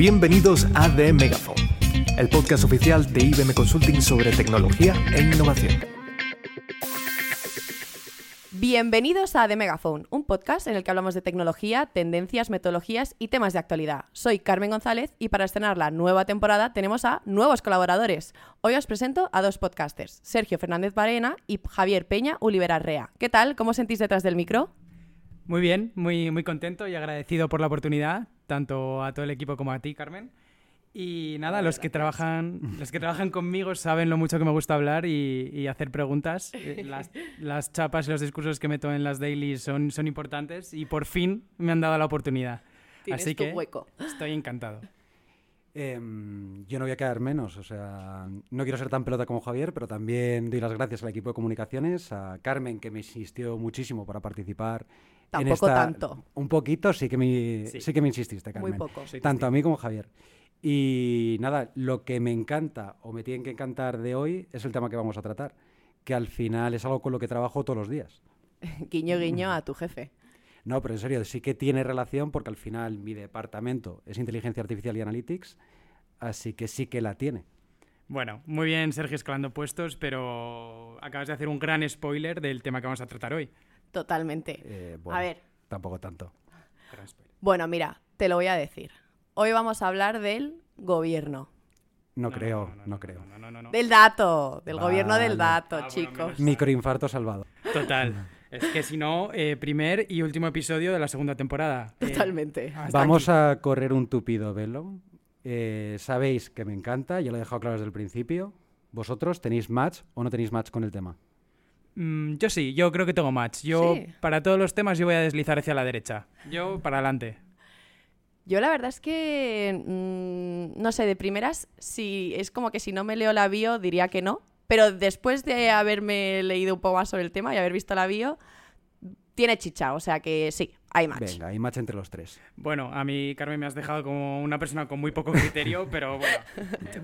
Bienvenidos 0.00 0.66
a 0.72 0.88
The 0.88 1.12
Megaphone, 1.12 1.60
el 2.16 2.30
podcast 2.30 2.64
oficial 2.64 3.12
de 3.12 3.22
IBM 3.22 3.52
Consulting 3.52 4.00
sobre 4.00 4.30
tecnología 4.32 4.94
e 5.14 5.20
innovación. 5.20 5.78
Bienvenidos 8.52 9.36
a 9.36 9.46
The 9.46 9.56
Megaphone, 9.56 10.06
un 10.08 10.24
podcast 10.24 10.68
en 10.68 10.76
el 10.76 10.84
que 10.84 10.90
hablamos 10.90 11.12
de 11.12 11.20
tecnología, 11.20 11.84
tendencias, 11.84 12.48
metodologías 12.48 13.14
y 13.18 13.28
temas 13.28 13.52
de 13.52 13.58
actualidad. 13.58 14.06
Soy 14.12 14.38
Carmen 14.38 14.70
González 14.70 15.12
y 15.18 15.28
para 15.28 15.44
estrenar 15.44 15.76
la 15.76 15.90
nueva 15.90 16.24
temporada 16.24 16.72
tenemos 16.72 17.04
a 17.04 17.20
nuevos 17.26 17.60
colaboradores. 17.60 18.32
Hoy 18.62 18.76
os 18.76 18.86
presento 18.86 19.28
a 19.34 19.42
dos 19.42 19.58
podcasters, 19.58 20.20
Sergio 20.22 20.58
Fernández 20.58 20.94
Barena 20.94 21.36
y 21.46 21.60
Javier 21.68 22.08
Peña 22.08 22.38
Ulivera 22.40 22.78
Rea. 22.78 23.10
¿Qué 23.18 23.28
tal? 23.28 23.54
¿Cómo 23.54 23.74
sentís 23.74 23.98
detrás 23.98 24.22
del 24.22 24.34
micro? 24.34 24.70
Muy 25.46 25.60
bien, 25.60 25.92
muy, 25.94 26.30
muy 26.30 26.44
contento 26.44 26.86
y 26.86 26.94
agradecido 26.94 27.48
por 27.48 27.60
la 27.60 27.66
oportunidad, 27.66 28.28
tanto 28.46 29.02
a 29.02 29.12
todo 29.12 29.24
el 29.24 29.30
equipo 29.30 29.56
como 29.56 29.72
a 29.72 29.80
ti, 29.80 29.94
Carmen. 29.94 30.30
Y 30.92 31.36
nada, 31.38 31.62
los 31.62 31.78
que, 31.78 31.88
trabajan, 31.88 32.60
los 32.78 32.90
que 32.90 32.98
trabajan 32.98 33.30
conmigo 33.30 33.74
saben 33.74 34.10
lo 34.10 34.16
mucho 34.16 34.38
que 34.38 34.44
me 34.44 34.50
gusta 34.50 34.74
hablar 34.74 35.06
y, 35.06 35.66
hacer 35.68 35.90
preguntas. 35.90 36.50
Eh, 36.54 36.82
las, 36.84 37.10
las, 37.38 37.72
chapas 37.72 38.08
y 38.08 38.10
los 38.10 38.20
discursos 38.20 38.58
que 38.58 38.68
meto 38.68 38.92
en 38.92 39.04
las 39.04 39.20
dailies 39.20 39.62
son, 39.62 39.90
son 39.90 40.06
importantes 40.06 40.74
y 40.74 40.86
por 40.86 41.04
fin 41.04 41.44
me 41.58 41.72
han 41.72 41.80
dado 41.80 41.96
la 41.96 42.04
oportunidad. 42.04 42.62
Así 43.10 43.34
que 43.34 43.52
hueco. 43.52 43.86
estoy 43.98 44.32
encantado. 44.32 44.80
Em, 45.72 46.66
yo 46.66 46.80
no 46.80 46.84
voy 46.84 46.92
a 46.92 46.96
quedar 46.96 47.20
menos, 47.20 47.56
o 47.56 47.62
sea, 47.62 48.28
no 48.50 48.64
quiero 48.64 48.76
ser 48.76 48.88
tan 48.88 49.04
pelota 49.04 49.24
como 49.24 49.40
Javier, 49.40 49.72
pero 49.72 49.86
también 49.86 50.50
doy 50.50 50.60
las 50.60 50.72
gracias 50.72 51.04
al 51.04 51.10
equipo 51.10 51.30
de 51.30 51.34
comunicaciones, 51.34 52.10
a 52.10 52.40
Carmen, 52.42 52.80
que 52.80 52.90
me 52.90 52.98
insistió 52.98 53.56
muchísimo 53.56 54.04
para 54.04 54.18
participar 54.18 54.84
Tampoco 55.30 55.66
tanto. 55.66 56.24
Un 56.34 56.48
poquito 56.48 56.92
sí 56.92 57.08
que 57.08 57.16
me, 57.16 57.66
sí. 57.66 57.92
que 57.92 58.00
me 58.00 58.08
insististe, 58.08 58.52
Carmen. 58.52 58.70
Muy 58.70 58.78
poco. 58.78 59.04
Tanto 59.22 59.46
a 59.46 59.50
mí 59.50 59.62
como 59.62 59.76
a 59.76 59.78
Javier. 59.78 60.08
Y 60.62 61.38
nada, 61.40 61.70
lo 61.74 62.04
que 62.04 62.20
me 62.20 62.32
encanta 62.32 62.96
o 63.02 63.12
me 63.12 63.22
tiene 63.22 63.42
que 63.44 63.50
encantar 63.50 63.98
de 63.98 64.14
hoy 64.14 64.48
es 64.52 64.64
el 64.64 64.72
tema 64.72 64.90
que 64.90 64.96
vamos 64.96 65.16
a 65.16 65.22
tratar, 65.22 65.54
que 66.04 66.14
al 66.14 66.26
final 66.26 66.74
es 66.74 66.84
algo 66.84 67.00
con 67.00 67.12
lo 67.12 67.18
que 67.18 67.28
trabajo 67.28 67.64
todos 67.64 67.78
los 67.78 67.88
días. 67.88 68.22
guiño, 68.90 69.18
guiño 69.18 69.52
a 69.52 69.64
tu 69.64 69.72
jefe. 69.74 70.10
No, 70.64 70.82
pero 70.82 70.94
en 70.94 71.00
serio, 71.00 71.24
sí 71.24 71.40
que 71.40 71.54
tiene 71.54 71.82
relación 71.84 72.30
porque 72.30 72.50
al 72.50 72.56
final 72.56 72.98
mi 72.98 73.14
departamento 73.14 74.02
es 74.04 74.18
inteligencia 74.18 74.62
artificial 74.62 74.96
y 74.96 75.00
analytics, 75.00 75.56
así 76.18 76.52
que 76.52 76.68
sí 76.68 76.86
que 76.86 77.00
la 77.00 77.14
tiene. 77.14 77.44
Bueno, 78.08 78.42
muy 78.44 78.66
bien 78.66 78.92
Sergio 78.92 79.14
escalando 79.14 79.54
puestos, 79.54 79.96
pero 79.96 80.98
acabas 81.00 81.28
de 81.28 81.34
hacer 81.34 81.48
un 81.48 81.58
gran 81.58 81.88
spoiler 81.88 82.40
del 82.40 82.62
tema 82.62 82.80
que 82.80 82.88
vamos 82.88 83.00
a 83.00 83.06
tratar 83.06 83.32
hoy. 83.32 83.50
Totalmente. 83.90 84.60
Eh, 84.64 84.98
bueno, 85.02 85.18
a 85.18 85.22
ver. 85.22 85.40
Tampoco 85.68 85.98
tanto. 85.98 86.32
Bueno, 87.40 87.66
mira, 87.68 88.00
te 88.16 88.28
lo 88.28 88.36
voy 88.36 88.46
a 88.46 88.54
decir. 88.54 88.90
Hoy 89.34 89.52
vamos 89.52 89.82
a 89.82 89.88
hablar 89.88 90.20
del 90.20 90.62
gobierno. 90.76 91.48
No, 92.16 92.30
creo, 92.30 92.74
no, 92.86 93.00
creo. 93.00 93.22
Del 93.72 93.88
dato, 93.88 94.62
del 94.66 94.78
gobierno 94.78 95.14
del 95.16 95.38
dato, 95.38 95.76
ah, 95.76 95.86
chicos. 95.88 96.38
Microinfarto 96.38 97.08
salvado. 97.08 97.46
Total. 97.72 98.28
Es 98.50 98.64
que 98.66 98.82
si 98.82 98.96
no, 98.96 99.30
eh, 99.32 99.56
primer 99.56 100.06
y 100.10 100.22
último 100.22 100.48
episodio 100.48 100.92
de 100.92 100.98
la 100.98 101.08
segunda 101.08 101.36
temporada. 101.36 101.94
Eh, 102.00 102.08
Totalmente. 102.08 102.74
vamos 102.92 103.28
a 103.28 103.60
correr 103.62 103.92
un 103.92 104.08
tupido 104.08 104.52
velo. 104.52 104.98
Sabéis 105.98 106.50
que 106.50 106.64
me 106.64 106.74
encanta, 106.74 107.20
ya 107.20 107.30
lo 107.30 107.36
he 107.36 107.40
dejado 107.40 107.60
claro 107.60 107.74
desde 107.74 107.86
el 107.86 107.92
principio. 107.92 108.52
¿Vosotros 108.92 109.40
tenéis 109.40 109.70
match 109.70 110.00
o 110.14 110.24
no 110.24 110.30
tenéis 110.30 110.50
match 110.52 110.70
con 110.70 110.82
el 110.82 110.90
tema? 110.90 111.16
Mm, 111.94 112.36
yo 112.36 112.50
sí, 112.50 112.74
yo 112.74 112.90
creo 112.92 113.06
que 113.06 113.14
tengo 113.14 113.32
match. 113.32 113.62
Yo, 113.62 113.96
para 114.20 114.42
todos 114.42 114.58
los 114.58 114.74
temas, 114.74 114.98
yo 114.98 115.06
voy 115.06 115.14
a 115.14 115.20
deslizar 115.20 115.58
hacia 115.58 115.74
la 115.74 115.84
derecha. 115.84 116.26
Yo, 116.50 116.80
para 116.80 116.98
adelante. 116.98 117.38
Yo 118.46 118.60
la 118.60 118.70
verdad 118.70 118.88
es 118.88 119.00
que, 119.00 119.82
mm, 119.86 120.80
no 120.80 120.92
sé, 120.92 121.06
de 121.06 121.16
primeras, 121.16 121.68
si 121.78 122.32
es 122.36 122.50
como 122.50 122.70
que 122.70 122.80
si 122.80 122.92
no 122.92 123.04
me 123.04 123.16
leo 123.16 123.32
la 123.32 123.48
bio 123.48 123.78
diría 123.78 124.08
que 124.08 124.22
no, 124.22 124.40
pero 124.66 124.92
después 124.92 125.44
de 125.44 125.70
haberme 125.70 126.42
leído 126.42 126.74
un 126.74 126.80
poco 126.80 126.96
más 126.96 127.08
sobre 127.08 127.22
el 127.22 127.32
tema 127.32 127.54
y 127.54 127.58
haber 127.58 127.72
visto 127.72 127.94
la 127.94 128.06
bio, 128.06 128.38
tiene 129.34 129.56
chicha, 129.56 129.94
o 129.94 130.00
sea 130.00 130.20
que 130.20 130.50
sí, 130.52 130.72
hay 130.92 131.08
match. 131.08 131.20
Venga, 131.20 131.46
hay 131.48 131.58
match 131.58 131.76
entre 131.76 131.96
los 131.96 132.10
tres. 132.10 132.40
Bueno, 132.56 132.90
a 132.92 133.04
mí, 133.04 133.34
Carmen, 133.36 133.60
me 133.60 133.66
has 133.66 133.74
dejado 133.74 134.02
como 134.02 134.42
una 134.42 134.58
persona 134.58 134.88
con 134.88 135.00
muy 135.00 135.12
poco 135.12 135.32
criterio, 135.32 135.88
pero 135.90 136.18
bueno, 136.18 136.36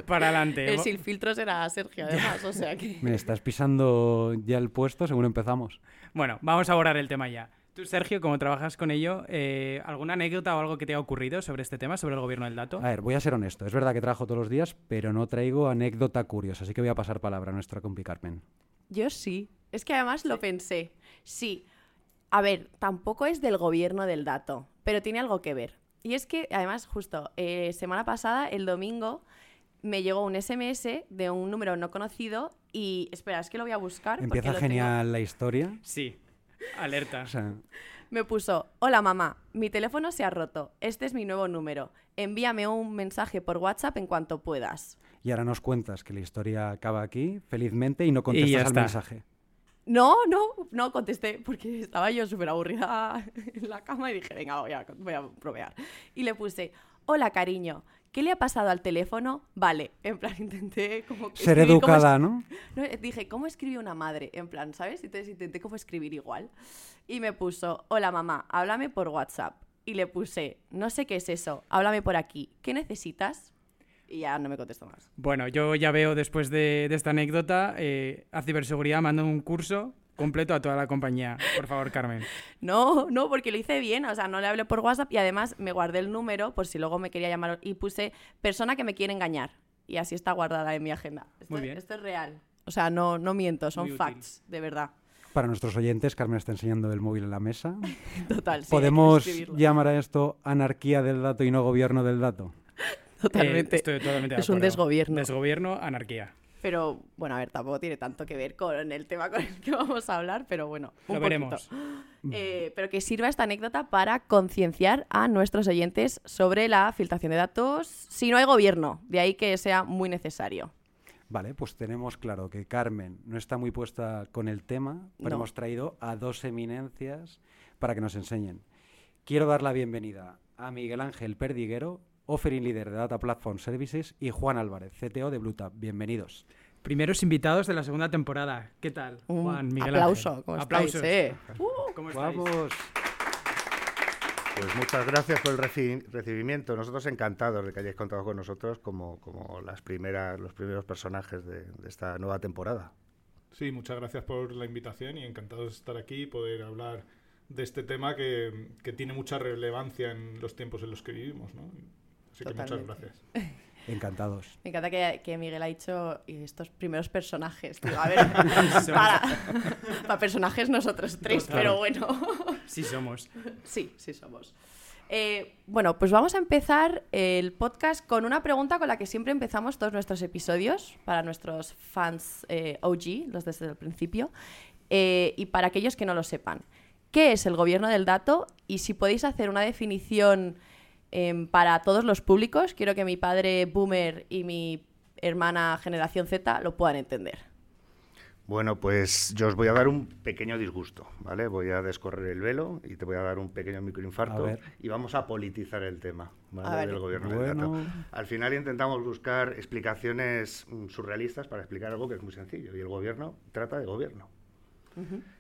para 0.07 0.29
adelante. 0.29 0.73
El 0.73 0.81
sin 0.81 0.99
filtros 0.99 1.39
era 1.39 1.69
Sergio, 1.71 2.05
además, 2.05 2.45
o 2.45 2.53
sea 2.53 2.77
que... 2.77 2.99
Me 3.03 3.15
estás 3.15 3.41
pisando 3.41 4.35
ya 4.45 4.59
el 4.59 4.71
puesto 4.71 5.07
según 5.07 5.25
empezamos. 5.25 5.81
Bueno, 6.15 6.39
vamos 6.43 6.69
a 6.69 6.73
abordar 6.73 6.97
el 6.97 7.09
tema 7.09 7.29
ya. 7.29 7.51
Tú, 7.75 7.85
Sergio, 7.85 8.23
como 8.23 8.39
trabajas 8.39 8.77
con 8.77 8.91
ello, 8.91 9.25
eh, 9.29 9.83
¿alguna 9.85 10.15
anécdota 10.15 10.57
o 10.57 10.61
algo 10.61 10.79
que 10.79 10.87
te 10.87 10.95
haya 10.95 11.01
ocurrido 11.01 11.43
sobre 11.43 11.63
este 11.63 11.77
tema, 11.77 11.99
sobre 11.99 12.15
el 12.15 12.23
gobierno 12.23 12.47
del 12.47 12.57
dato? 12.57 12.79
A 12.79 12.89
ver, 12.89 13.03
voy 13.03 13.15
a 13.15 13.21
ser 13.21 13.35
honesto. 13.35 13.67
Es 13.67 13.75
verdad 13.75 13.93
que 13.93 14.01
trabajo 14.01 14.27
todos 14.27 14.39
los 14.39 14.49
días, 14.49 14.77
pero 14.89 15.13
no 15.13 15.27
traigo 15.27 15.69
anécdota 15.69 16.25
curiosa, 16.25 16.65
así 16.65 16.73
que 16.73 16.81
voy 16.81 16.89
a 16.89 16.95
pasar 16.95 17.21
palabra 17.21 17.51
a 17.51 17.55
nuestra 17.55 17.83
compi 17.83 18.03
Carmen. 18.03 18.41
Yo 18.89 19.11
sí. 19.11 19.51
Es 19.73 19.85
que 19.85 19.93
además 19.93 20.25
lo 20.25 20.41
pensé. 20.41 20.93
Sí 21.23 21.67
a 22.31 22.43
ver, 22.43 22.71
tampoco 22.79 23.27
es 23.27 23.41
del 23.41 23.57
gobierno 23.57 24.07
del 24.07 24.25
dato, 24.25 24.69
pero 24.85 25.03
tiene 25.03 25.21
algo 25.21 25.43
que 25.43 25.55
ver. 25.55 25.79
Y 26.03 26.15
es 26.15 26.27
que, 26.27 26.49
además, 26.53 26.87
justo 26.87 27.31
eh, 27.37 27.73
semana 27.73 28.05
pasada, 28.05 28.49
el 28.49 28.67
domingo, 28.67 29.25
me 29.83 30.03
llegó 30.03 30.25
un 30.25 30.41
SMS 30.41 31.05
de 31.09 31.31
un 31.31 31.51
número 31.51 31.77
no 31.77 31.91
conocido 31.91 32.51
y, 32.73 33.09
espera, 33.13 33.41
es 33.41 33.51
que 33.51 33.59
lo 33.59 33.65
voy 33.65 33.73
a 33.73 33.77
buscar. 33.77 34.23
Empieza 34.23 34.55
genial 34.55 35.13
la 35.13 35.21
historia. 35.21 35.77
Sí, 35.83 36.19
alerta. 36.79 37.25
Me 38.11 38.25
puso, 38.25 38.67
hola 38.79 39.03
mamá, 39.03 39.39
mi 39.53 39.69
teléfono 39.69 40.13
se 40.13 40.23
ha 40.23 40.31
roto, 40.31 40.73
este 40.81 41.07
es 41.07 41.13
mi 41.13 41.25
nuevo 41.25 41.49
número, 41.49 41.93
envíame 42.17 42.69
un 42.69 42.95
mensaje 42.95 43.41
por 43.41 43.57
WhatsApp 43.57 43.97
en 43.97 44.07
cuanto 44.07 44.43
puedas. 44.43 44.99
Y 45.25 45.33
ahora 45.33 45.45
nos 45.45 45.61
cuentas 45.61 46.05
que 46.05 46.13
la 46.13 46.21
historia 46.21 46.71
acaba 46.71 47.03
aquí, 47.03 47.41
felizmente, 47.49 48.07
y 48.07 48.13
no 48.13 48.23
contestas 48.23 48.67
al 48.67 48.75
mensaje. 48.75 49.25
No, 49.87 50.17
no, 50.27 50.69
no 50.73 50.91
contesté 50.91 51.41
porque 51.45 51.81
estaba 51.81 52.11
yo 52.11 52.27
súper 52.27 52.49
aburrida 52.49 53.25
en 53.55 53.69
la 53.69 53.83
cama 53.85 54.11
y 54.11 54.15
dije, 54.15 54.35
venga, 54.35 54.61
voy 54.61 54.73
a, 54.73 54.85
voy 54.99 55.15
a 55.15 55.29
provear. 55.41 55.75
Y 56.15 56.25
le 56.25 56.35
puse, 56.35 56.73
hola 57.07 57.31
cariño, 57.31 57.85
¿qué 58.11 58.25
le 58.25 58.33
ha 58.33 58.37
pasado 58.37 58.69
al 58.69 58.83
teléfono? 58.83 59.43
Vale, 59.55 59.93
en 60.03 60.19
plan, 60.19 60.35
intenté 60.39 61.05
como... 61.05 61.31
Ser 61.35 61.61
educada, 61.61 62.19
¿no? 62.19 62.43
¿no? 62.75 62.83
Dije, 63.01 63.29
¿cómo 63.29 63.47
escribe 63.47 63.79
una 63.79 63.95
madre? 63.95 64.31
En 64.35 64.49
plan, 64.49 64.75
¿sabes? 64.75 65.05
Entonces 65.05 65.29
intenté 65.29 65.61
como 65.61 65.77
escribir 65.77 66.13
igual. 66.13 66.51
Y 67.07 67.21
me 67.21 67.33
puso, 67.33 67.85
hola 67.87 68.11
mamá, 68.11 68.45
háblame 68.49 68.91
por 68.91 69.09
WhatsApp. 69.09 69.55
Y 69.85 69.95
le 69.95 70.09
puse, 70.09 70.59
no 70.71 70.91
sé 70.91 71.07
qué 71.07 71.15
es 71.15 71.29
eso, 71.29 71.63
háblame 71.69 72.03
por 72.03 72.17
aquí. 72.17 72.51
¿Qué 72.61 72.75
necesitas? 72.75 73.53
Y 74.09 74.21
ya 74.21 74.39
no 74.39 74.49
me 74.49 74.57
contesto 74.57 74.87
más. 74.87 75.11
Bueno, 75.17 75.49
yo 75.49 75.75
ya 75.75 75.91
veo 75.91 76.15
después 76.15 76.51
de, 76.51 76.89
esta 76.91 77.11
anécdota, 77.11 77.75
eh, 77.79 78.27
a 78.33 78.43
ciberseguridad 78.43 79.03
mando 79.03 79.25
un 79.25 79.41
curso 79.41 79.95
completo 80.17 80.55
a 80.55 80.61
toda 80.61 80.77
la 80.77 80.87
compañía. 80.87 81.37
Por 81.57 81.67
favor, 81.67 81.91
Carmen. 81.93 82.23
No, 82.61 83.09
no, 83.11 83.29
porque 83.29 83.53
lo 83.53 83.59
hice 83.59 83.79
bien, 83.81 84.07
o 84.07 84.15
sea, 84.15 84.29
no 84.29 84.41
le 84.41 84.47
hablé 84.47 84.65
por 84.65 84.81
WhatsApp 84.81 85.13
y 85.13 85.19
además 85.19 85.55
me 85.59 85.73
guardé 85.73 86.01
el 86.01 86.11
número 86.11 86.55
por 86.55 86.67
si 86.67 86.79
luego 86.79 86.99
me 86.99 87.11
quería 87.11 87.29
llamar 87.29 87.59
y 87.63 87.75
puse 87.75 88.13
persona 88.41 88.75
que 88.75 88.83
me 88.83 88.95
quiere 88.95 89.13
engañar. 89.13 89.51
Y 89.87 89.99
así 89.99 90.15
está 90.15 90.33
guardada 90.33 90.75
en 90.75 90.83
mi 90.83 90.91
agenda. 90.91 91.27
Esto, 91.39 91.55
Muy 91.55 91.63
bien. 91.63 91.77
Esto 91.77 91.95
es 91.95 92.01
real. 92.01 92.41
O 92.65 92.73
sea, 92.73 92.91
no, 92.91 93.19
no 93.19 93.35
miento, 93.35 93.71
son 93.71 93.91
facts, 93.97 94.43
de 94.49 94.61
verdad. 94.61 94.91
Para 95.33 95.47
nuestros 95.47 95.77
oyentes, 95.77 96.17
Carmen 96.17 96.39
está 96.39 96.51
enseñando 96.53 96.91
el 96.91 97.01
móvil 97.01 97.25
en 97.25 97.31
la 97.31 97.39
mesa. 97.39 97.77
Total, 98.29 98.65
sí. 98.65 98.71
¿Podemos 98.71 99.27
llamar 99.55 99.87
a 99.87 99.99
esto 99.99 100.39
anarquía 100.43 101.03
del 101.03 101.23
dato 101.23 101.45
y 101.45 101.51
no 101.51 101.63
gobierno 101.63 102.03
del 102.03 102.19
dato? 102.21 102.53
Totalmente. 103.23 103.77
estoy 103.77 103.99
totalmente 103.99 104.37
es 104.37 104.49
un 104.49 104.61
desgobierno. 104.61 105.17
Desgobierno, 105.17 105.79
anarquía. 105.81 106.35
Pero 106.63 107.01
bueno, 107.17 107.37
a 107.37 107.39
ver, 107.39 107.51
tampoco 107.51 107.79
tiene 107.79 107.97
tanto 107.97 108.27
que 108.27 108.37
ver 108.37 108.57
con 108.57 108.91
el 108.91 109.07
tema 109.07 109.31
con 109.31 109.41
el 109.41 109.61
que 109.61 109.71
vamos 109.71 110.11
a 110.11 110.17
hablar, 110.17 110.47
pero 110.49 110.67
bueno, 110.67 110.93
un 111.09 111.15
Lo 111.15 111.21
veremos. 111.21 111.69
Eh, 112.33 112.73
pero 112.75 112.89
que 112.89 113.01
sirva 113.01 113.29
esta 113.29 113.45
anécdota 113.45 113.89
para 113.89 114.19
concienciar 114.19 115.07
a 115.11 115.29
nuestros 115.29 115.69
oyentes 115.69 116.21
sobre 116.25 116.67
la 116.67 116.93
filtración 116.93 117.31
de 117.31 117.37
datos 117.37 117.87
si 117.87 118.33
no 118.33 118.37
hay 118.37 118.45
gobierno. 118.45 119.01
De 119.05 119.21
ahí 119.21 119.35
que 119.35 119.57
sea 119.59 119.85
muy 119.85 120.09
necesario. 120.09 120.73
Vale, 121.29 121.55
pues 121.55 121.77
tenemos 121.77 122.17
claro 122.17 122.51
que 122.51 122.67
Carmen 122.67 123.21
no 123.27 123.39
está 123.39 123.59
muy 123.59 123.71
puesta 123.71 124.27
con 124.33 124.49
el 124.49 124.65
tema, 124.65 125.09
pero 125.23 125.37
hemos 125.37 125.55
traído 125.55 125.97
a 126.01 126.17
dos 126.17 126.45
eminencias 126.45 127.41
para 127.79 127.95
que 127.95 128.01
nos 128.01 128.17
enseñen. 128.17 128.63
Quiero 129.25 129.47
dar 129.47 129.63
la 129.63 129.73
bienvenida 129.73 130.41
a 130.57 130.73
Miguel 130.73 131.01
Ángel 131.01 131.37
Perdiguero, 131.37 132.01
offering 132.27 132.65
leader 132.65 132.91
de 132.91 132.97
Data 132.97 133.19
Platform 133.19 133.59
Services, 133.59 134.15
y 134.21 134.31
Juan 134.31 134.59
Álvarez, 134.59 134.93
CTO 134.99 135.31
de 135.31 135.39
BlueTap. 135.39 135.73
Bienvenidos. 135.77 136.47
Primeros 136.83 137.23
invitados 137.23 137.67
de 137.67 137.75
la 137.75 137.83
segunda 137.83 138.11
temporada. 138.11 138.71
¿Qué 138.81 138.91
tal? 138.91 139.19
Juan, 139.27 139.69
Miguel 139.69 139.97
aplauso, 139.97 140.43
¿cómo 140.45 140.61
Aplausos. 140.61 141.03
Estáis, 141.03 141.35
¿Cómo 141.95 142.11
estáis? 142.11 142.37
Vamos. 142.37 142.73
Pues 144.57 144.75
muchas 144.77 145.07
gracias 145.07 145.41
por 145.41 145.53
el 145.53 145.59
recibimiento. 145.59 146.77
Nosotros 146.77 147.05
encantados 147.07 147.65
de 147.67 147.73
que 147.73 147.81
hayáis 147.81 147.97
contado 147.97 148.25
con 148.25 148.37
nosotros 148.37 148.79
como, 148.79 149.21
como 149.21 149.61
las 149.61 149.83
primeras, 149.83 150.41
los 150.41 150.55
primeros 150.55 150.85
personajes 150.85 151.45
de, 151.45 151.65
de, 151.65 151.89
esta 151.89 152.19
nueva 152.19 152.39
temporada. 152.39 152.93
Sí, 153.53 153.71
muchas 153.71 153.97
gracias 153.97 154.25
por 154.25 154.53
la 154.53 154.65
invitación 154.65 155.19
y 155.19 155.25
encantados 155.25 155.67
de 155.67 155.77
estar 155.77 155.97
aquí 155.97 156.23
y 156.23 156.27
poder 156.27 156.63
hablar 156.63 157.05
de 157.49 157.63
este 157.63 157.83
tema 157.83 158.17
que, 158.17 158.71
que 158.83 158.93
tiene 158.93 159.13
mucha 159.13 159.39
relevancia 159.39 160.11
en 160.11 160.41
los 160.41 160.57
tiempos 160.57 160.83
en 160.83 160.91
los 160.91 161.03
que 161.03 161.13
vivimos. 161.13 161.55
¿no? 161.55 161.71
Así 162.37 162.45
que 162.45 162.55
muchas 162.55 162.71
Totalmente. 162.71 163.13
gracias. 163.35 163.53
Encantados. 163.89 164.59
Me 164.65 164.71
encanta 164.71 164.91
que, 164.91 165.21
que 165.23 165.39
Miguel 165.39 165.63
ha 165.63 165.67
dicho 165.67 166.21
"Y 166.27 166.43
estos 166.43 166.69
primeros 166.71 167.09
personajes. 167.09 167.81
Digo, 167.81 167.97
a 167.99 168.09
ver, 168.09 168.19
para, 168.93 169.23
para 170.09 170.19
personajes 170.19 170.69
nosotros 170.69 171.19
tres, 171.23 171.45
Total. 171.47 171.61
pero 171.61 171.77
bueno. 171.77 172.07
Sí 172.67 172.83
somos. 172.83 173.29
Sí, 173.63 173.93
sí 173.97 174.13
somos. 174.13 174.55
Eh, 175.09 175.55
bueno, 175.69 176.01
pues 176.01 176.11
vamos 176.11 176.35
a 176.35 176.39
empezar 176.39 177.05
el 177.13 177.53
podcast 177.53 178.05
con 178.05 178.25
una 178.25 178.43
pregunta 178.43 178.81
con 178.81 178.89
la 178.89 178.99
que 178.99 179.07
siempre 179.07 179.31
empezamos 179.31 179.79
todos 179.79 179.93
nuestros 179.93 180.21
episodios, 180.21 180.97
para 181.05 181.23
nuestros 181.23 181.75
fans 181.75 182.45
eh, 182.49 182.79
OG, 182.83 183.29
los 183.29 183.45
desde 183.45 183.67
el 183.67 183.77
principio, 183.77 184.33
eh, 184.91 185.33
y 185.37 185.47
para 185.47 185.69
aquellos 185.69 185.95
que 185.95 186.07
no 186.07 186.15
lo 186.15 186.25
sepan. 186.25 186.63
¿Qué 187.13 187.31
es 187.31 187.47
el 187.47 187.55
gobierno 187.55 187.87
del 187.87 188.05
dato? 188.05 188.49
Y 188.67 188.79
si 188.79 188.95
podéis 188.95 189.23
hacer 189.23 189.49
una 189.49 189.61
definición 189.61 190.57
em, 191.11 191.47
para 191.47 191.81
todos 191.83 192.05
los 192.05 192.21
públicos, 192.21 192.75
quiero 192.75 192.95
que 192.95 193.05
mi 193.05 193.17
padre 193.17 193.67
boomer 193.67 194.27
y 194.29 194.45
mi 194.45 194.85
hermana 195.17 195.79
generación 195.83 196.27
Z 196.27 196.61
lo 196.61 196.77
puedan 196.77 196.97
entender. 196.97 197.39
Bueno, 198.47 198.79
pues 198.79 199.35
yo 199.35 199.49
os 199.49 199.57
voy 199.57 199.67
a 199.67 199.73
dar 199.73 199.89
un 199.89 200.07
pequeño 200.07 200.57
disgusto, 200.57 201.09
¿vale? 201.19 201.49
Voy 201.49 201.71
a 201.71 201.83
descorrer 201.83 202.31
el 202.31 202.41
velo 202.41 202.81
y 202.85 202.95
te 202.95 203.05
voy 203.05 203.17
a 203.17 203.23
dar 203.23 203.41
un 203.41 203.51
pequeño 203.51 203.83
microinfarto 203.83 204.57
y 204.79 204.89
vamos 204.89 205.17
a 205.17 205.27
politizar 205.27 205.83
el 205.83 205.99
tema, 205.99 206.31
gobierno 206.53 207.29
del 207.29 207.39
Bueno. 207.39 207.73
dato. 207.73 207.91
Al 208.13 208.27
final 208.27 208.55
intentamos 208.55 209.03
buscar 209.03 209.55
explicaciones 209.55 210.65
mm, 210.69 210.87
surrealistas 210.87 211.49
para 211.49 211.63
explicar 211.63 211.91
algo 211.91 212.09
que 212.09 212.15
es 212.15 212.23
muy 212.23 212.33
sencillo 212.33 212.77
y 212.77 212.81
el 212.81 212.87
gobierno 212.87 213.35
trata 213.51 213.81
de 213.81 213.87
gobierno. 213.87 214.29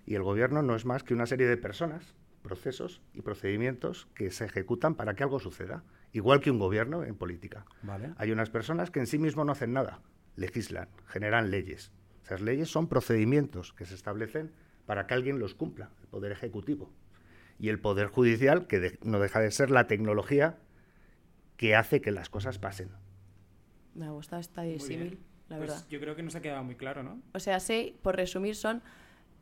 Y 0.04 0.16
el 0.16 0.22
gobierno 0.22 0.60
no 0.62 0.74
es 0.74 0.84
más 0.84 1.02
que 1.02 1.14
una 1.14 1.26
serie 1.26 1.46
de 1.46 1.56
personas, 1.56 2.14
procesos 2.46 3.00
y 3.12 3.22
procedimientos 3.22 4.06
que 4.14 4.30
se 4.30 4.44
ejecutan 4.44 4.94
para 4.94 5.14
que 5.14 5.22
algo 5.24 5.38
suceda, 5.40 5.82
igual 6.12 6.40
que 6.40 6.50
un 6.50 6.58
gobierno 6.58 7.02
en 7.04 7.16
política. 7.16 7.66
¿Vale? 7.82 8.12
Hay 8.16 8.30
unas 8.32 8.50
personas 8.50 8.90
que 8.90 9.00
en 9.00 9.06
sí 9.06 9.18
mismos 9.18 9.44
no 9.46 9.52
hacen 9.52 9.72
nada, 9.72 10.00
legislan, 10.36 10.88
generan 11.06 11.50
leyes. 11.50 11.92
Esas 12.24 12.40
leyes 12.40 12.70
son 12.70 12.88
procedimientos 12.88 13.72
que 13.72 13.84
se 13.86 13.94
establecen 13.94 14.52
para 14.86 15.06
que 15.06 15.14
alguien 15.14 15.38
los 15.38 15.54
cumpla, 15.54 15.90
el 16.00 16.08
Poder 16.08 16.32
Ejecutivo. 16.32 16.90
Y 17.58 17.68
el 17.68 17.80
Poder 17.80 18.08
Judicial, 18.08 18.66
que 18.66 18.78
de- 18.80 18.98
no 19.02 19.18
deja 19.18 19.40
de 19.40 19.50
ser 19.50 19.70
la 19.70 19.86
tecnología 19.86 20.58
que 21.56 21.74
hace 21.74 22.00
que 22.00 22.10
las 22.12 22.28
cosas 22.28 22.58
pasen. 22.58 22.90
Me 23.94 24.06
ha 24.06 24.10
gustado 24.10 24.40
esta 24.40 24.62
la 25.48 25.58
Pues 25.58 25.68
verdad. 25.70 25.86
yo 25.88 26.00
creo 26.00 26.16
que 26.16 26.22
nos 26.22 26.34
ha 26.34 26.42
quedado 26.42 26.64
muy 26.64 26.74
claro, 26.74 27.02
¿no? 27.02 27.22
O 27.32 27.38
sea, 27.38 27.60
sí, 27.60 27.96
por 28.02 28.16
resumir, 28.16 28.56
son 28.56 28.82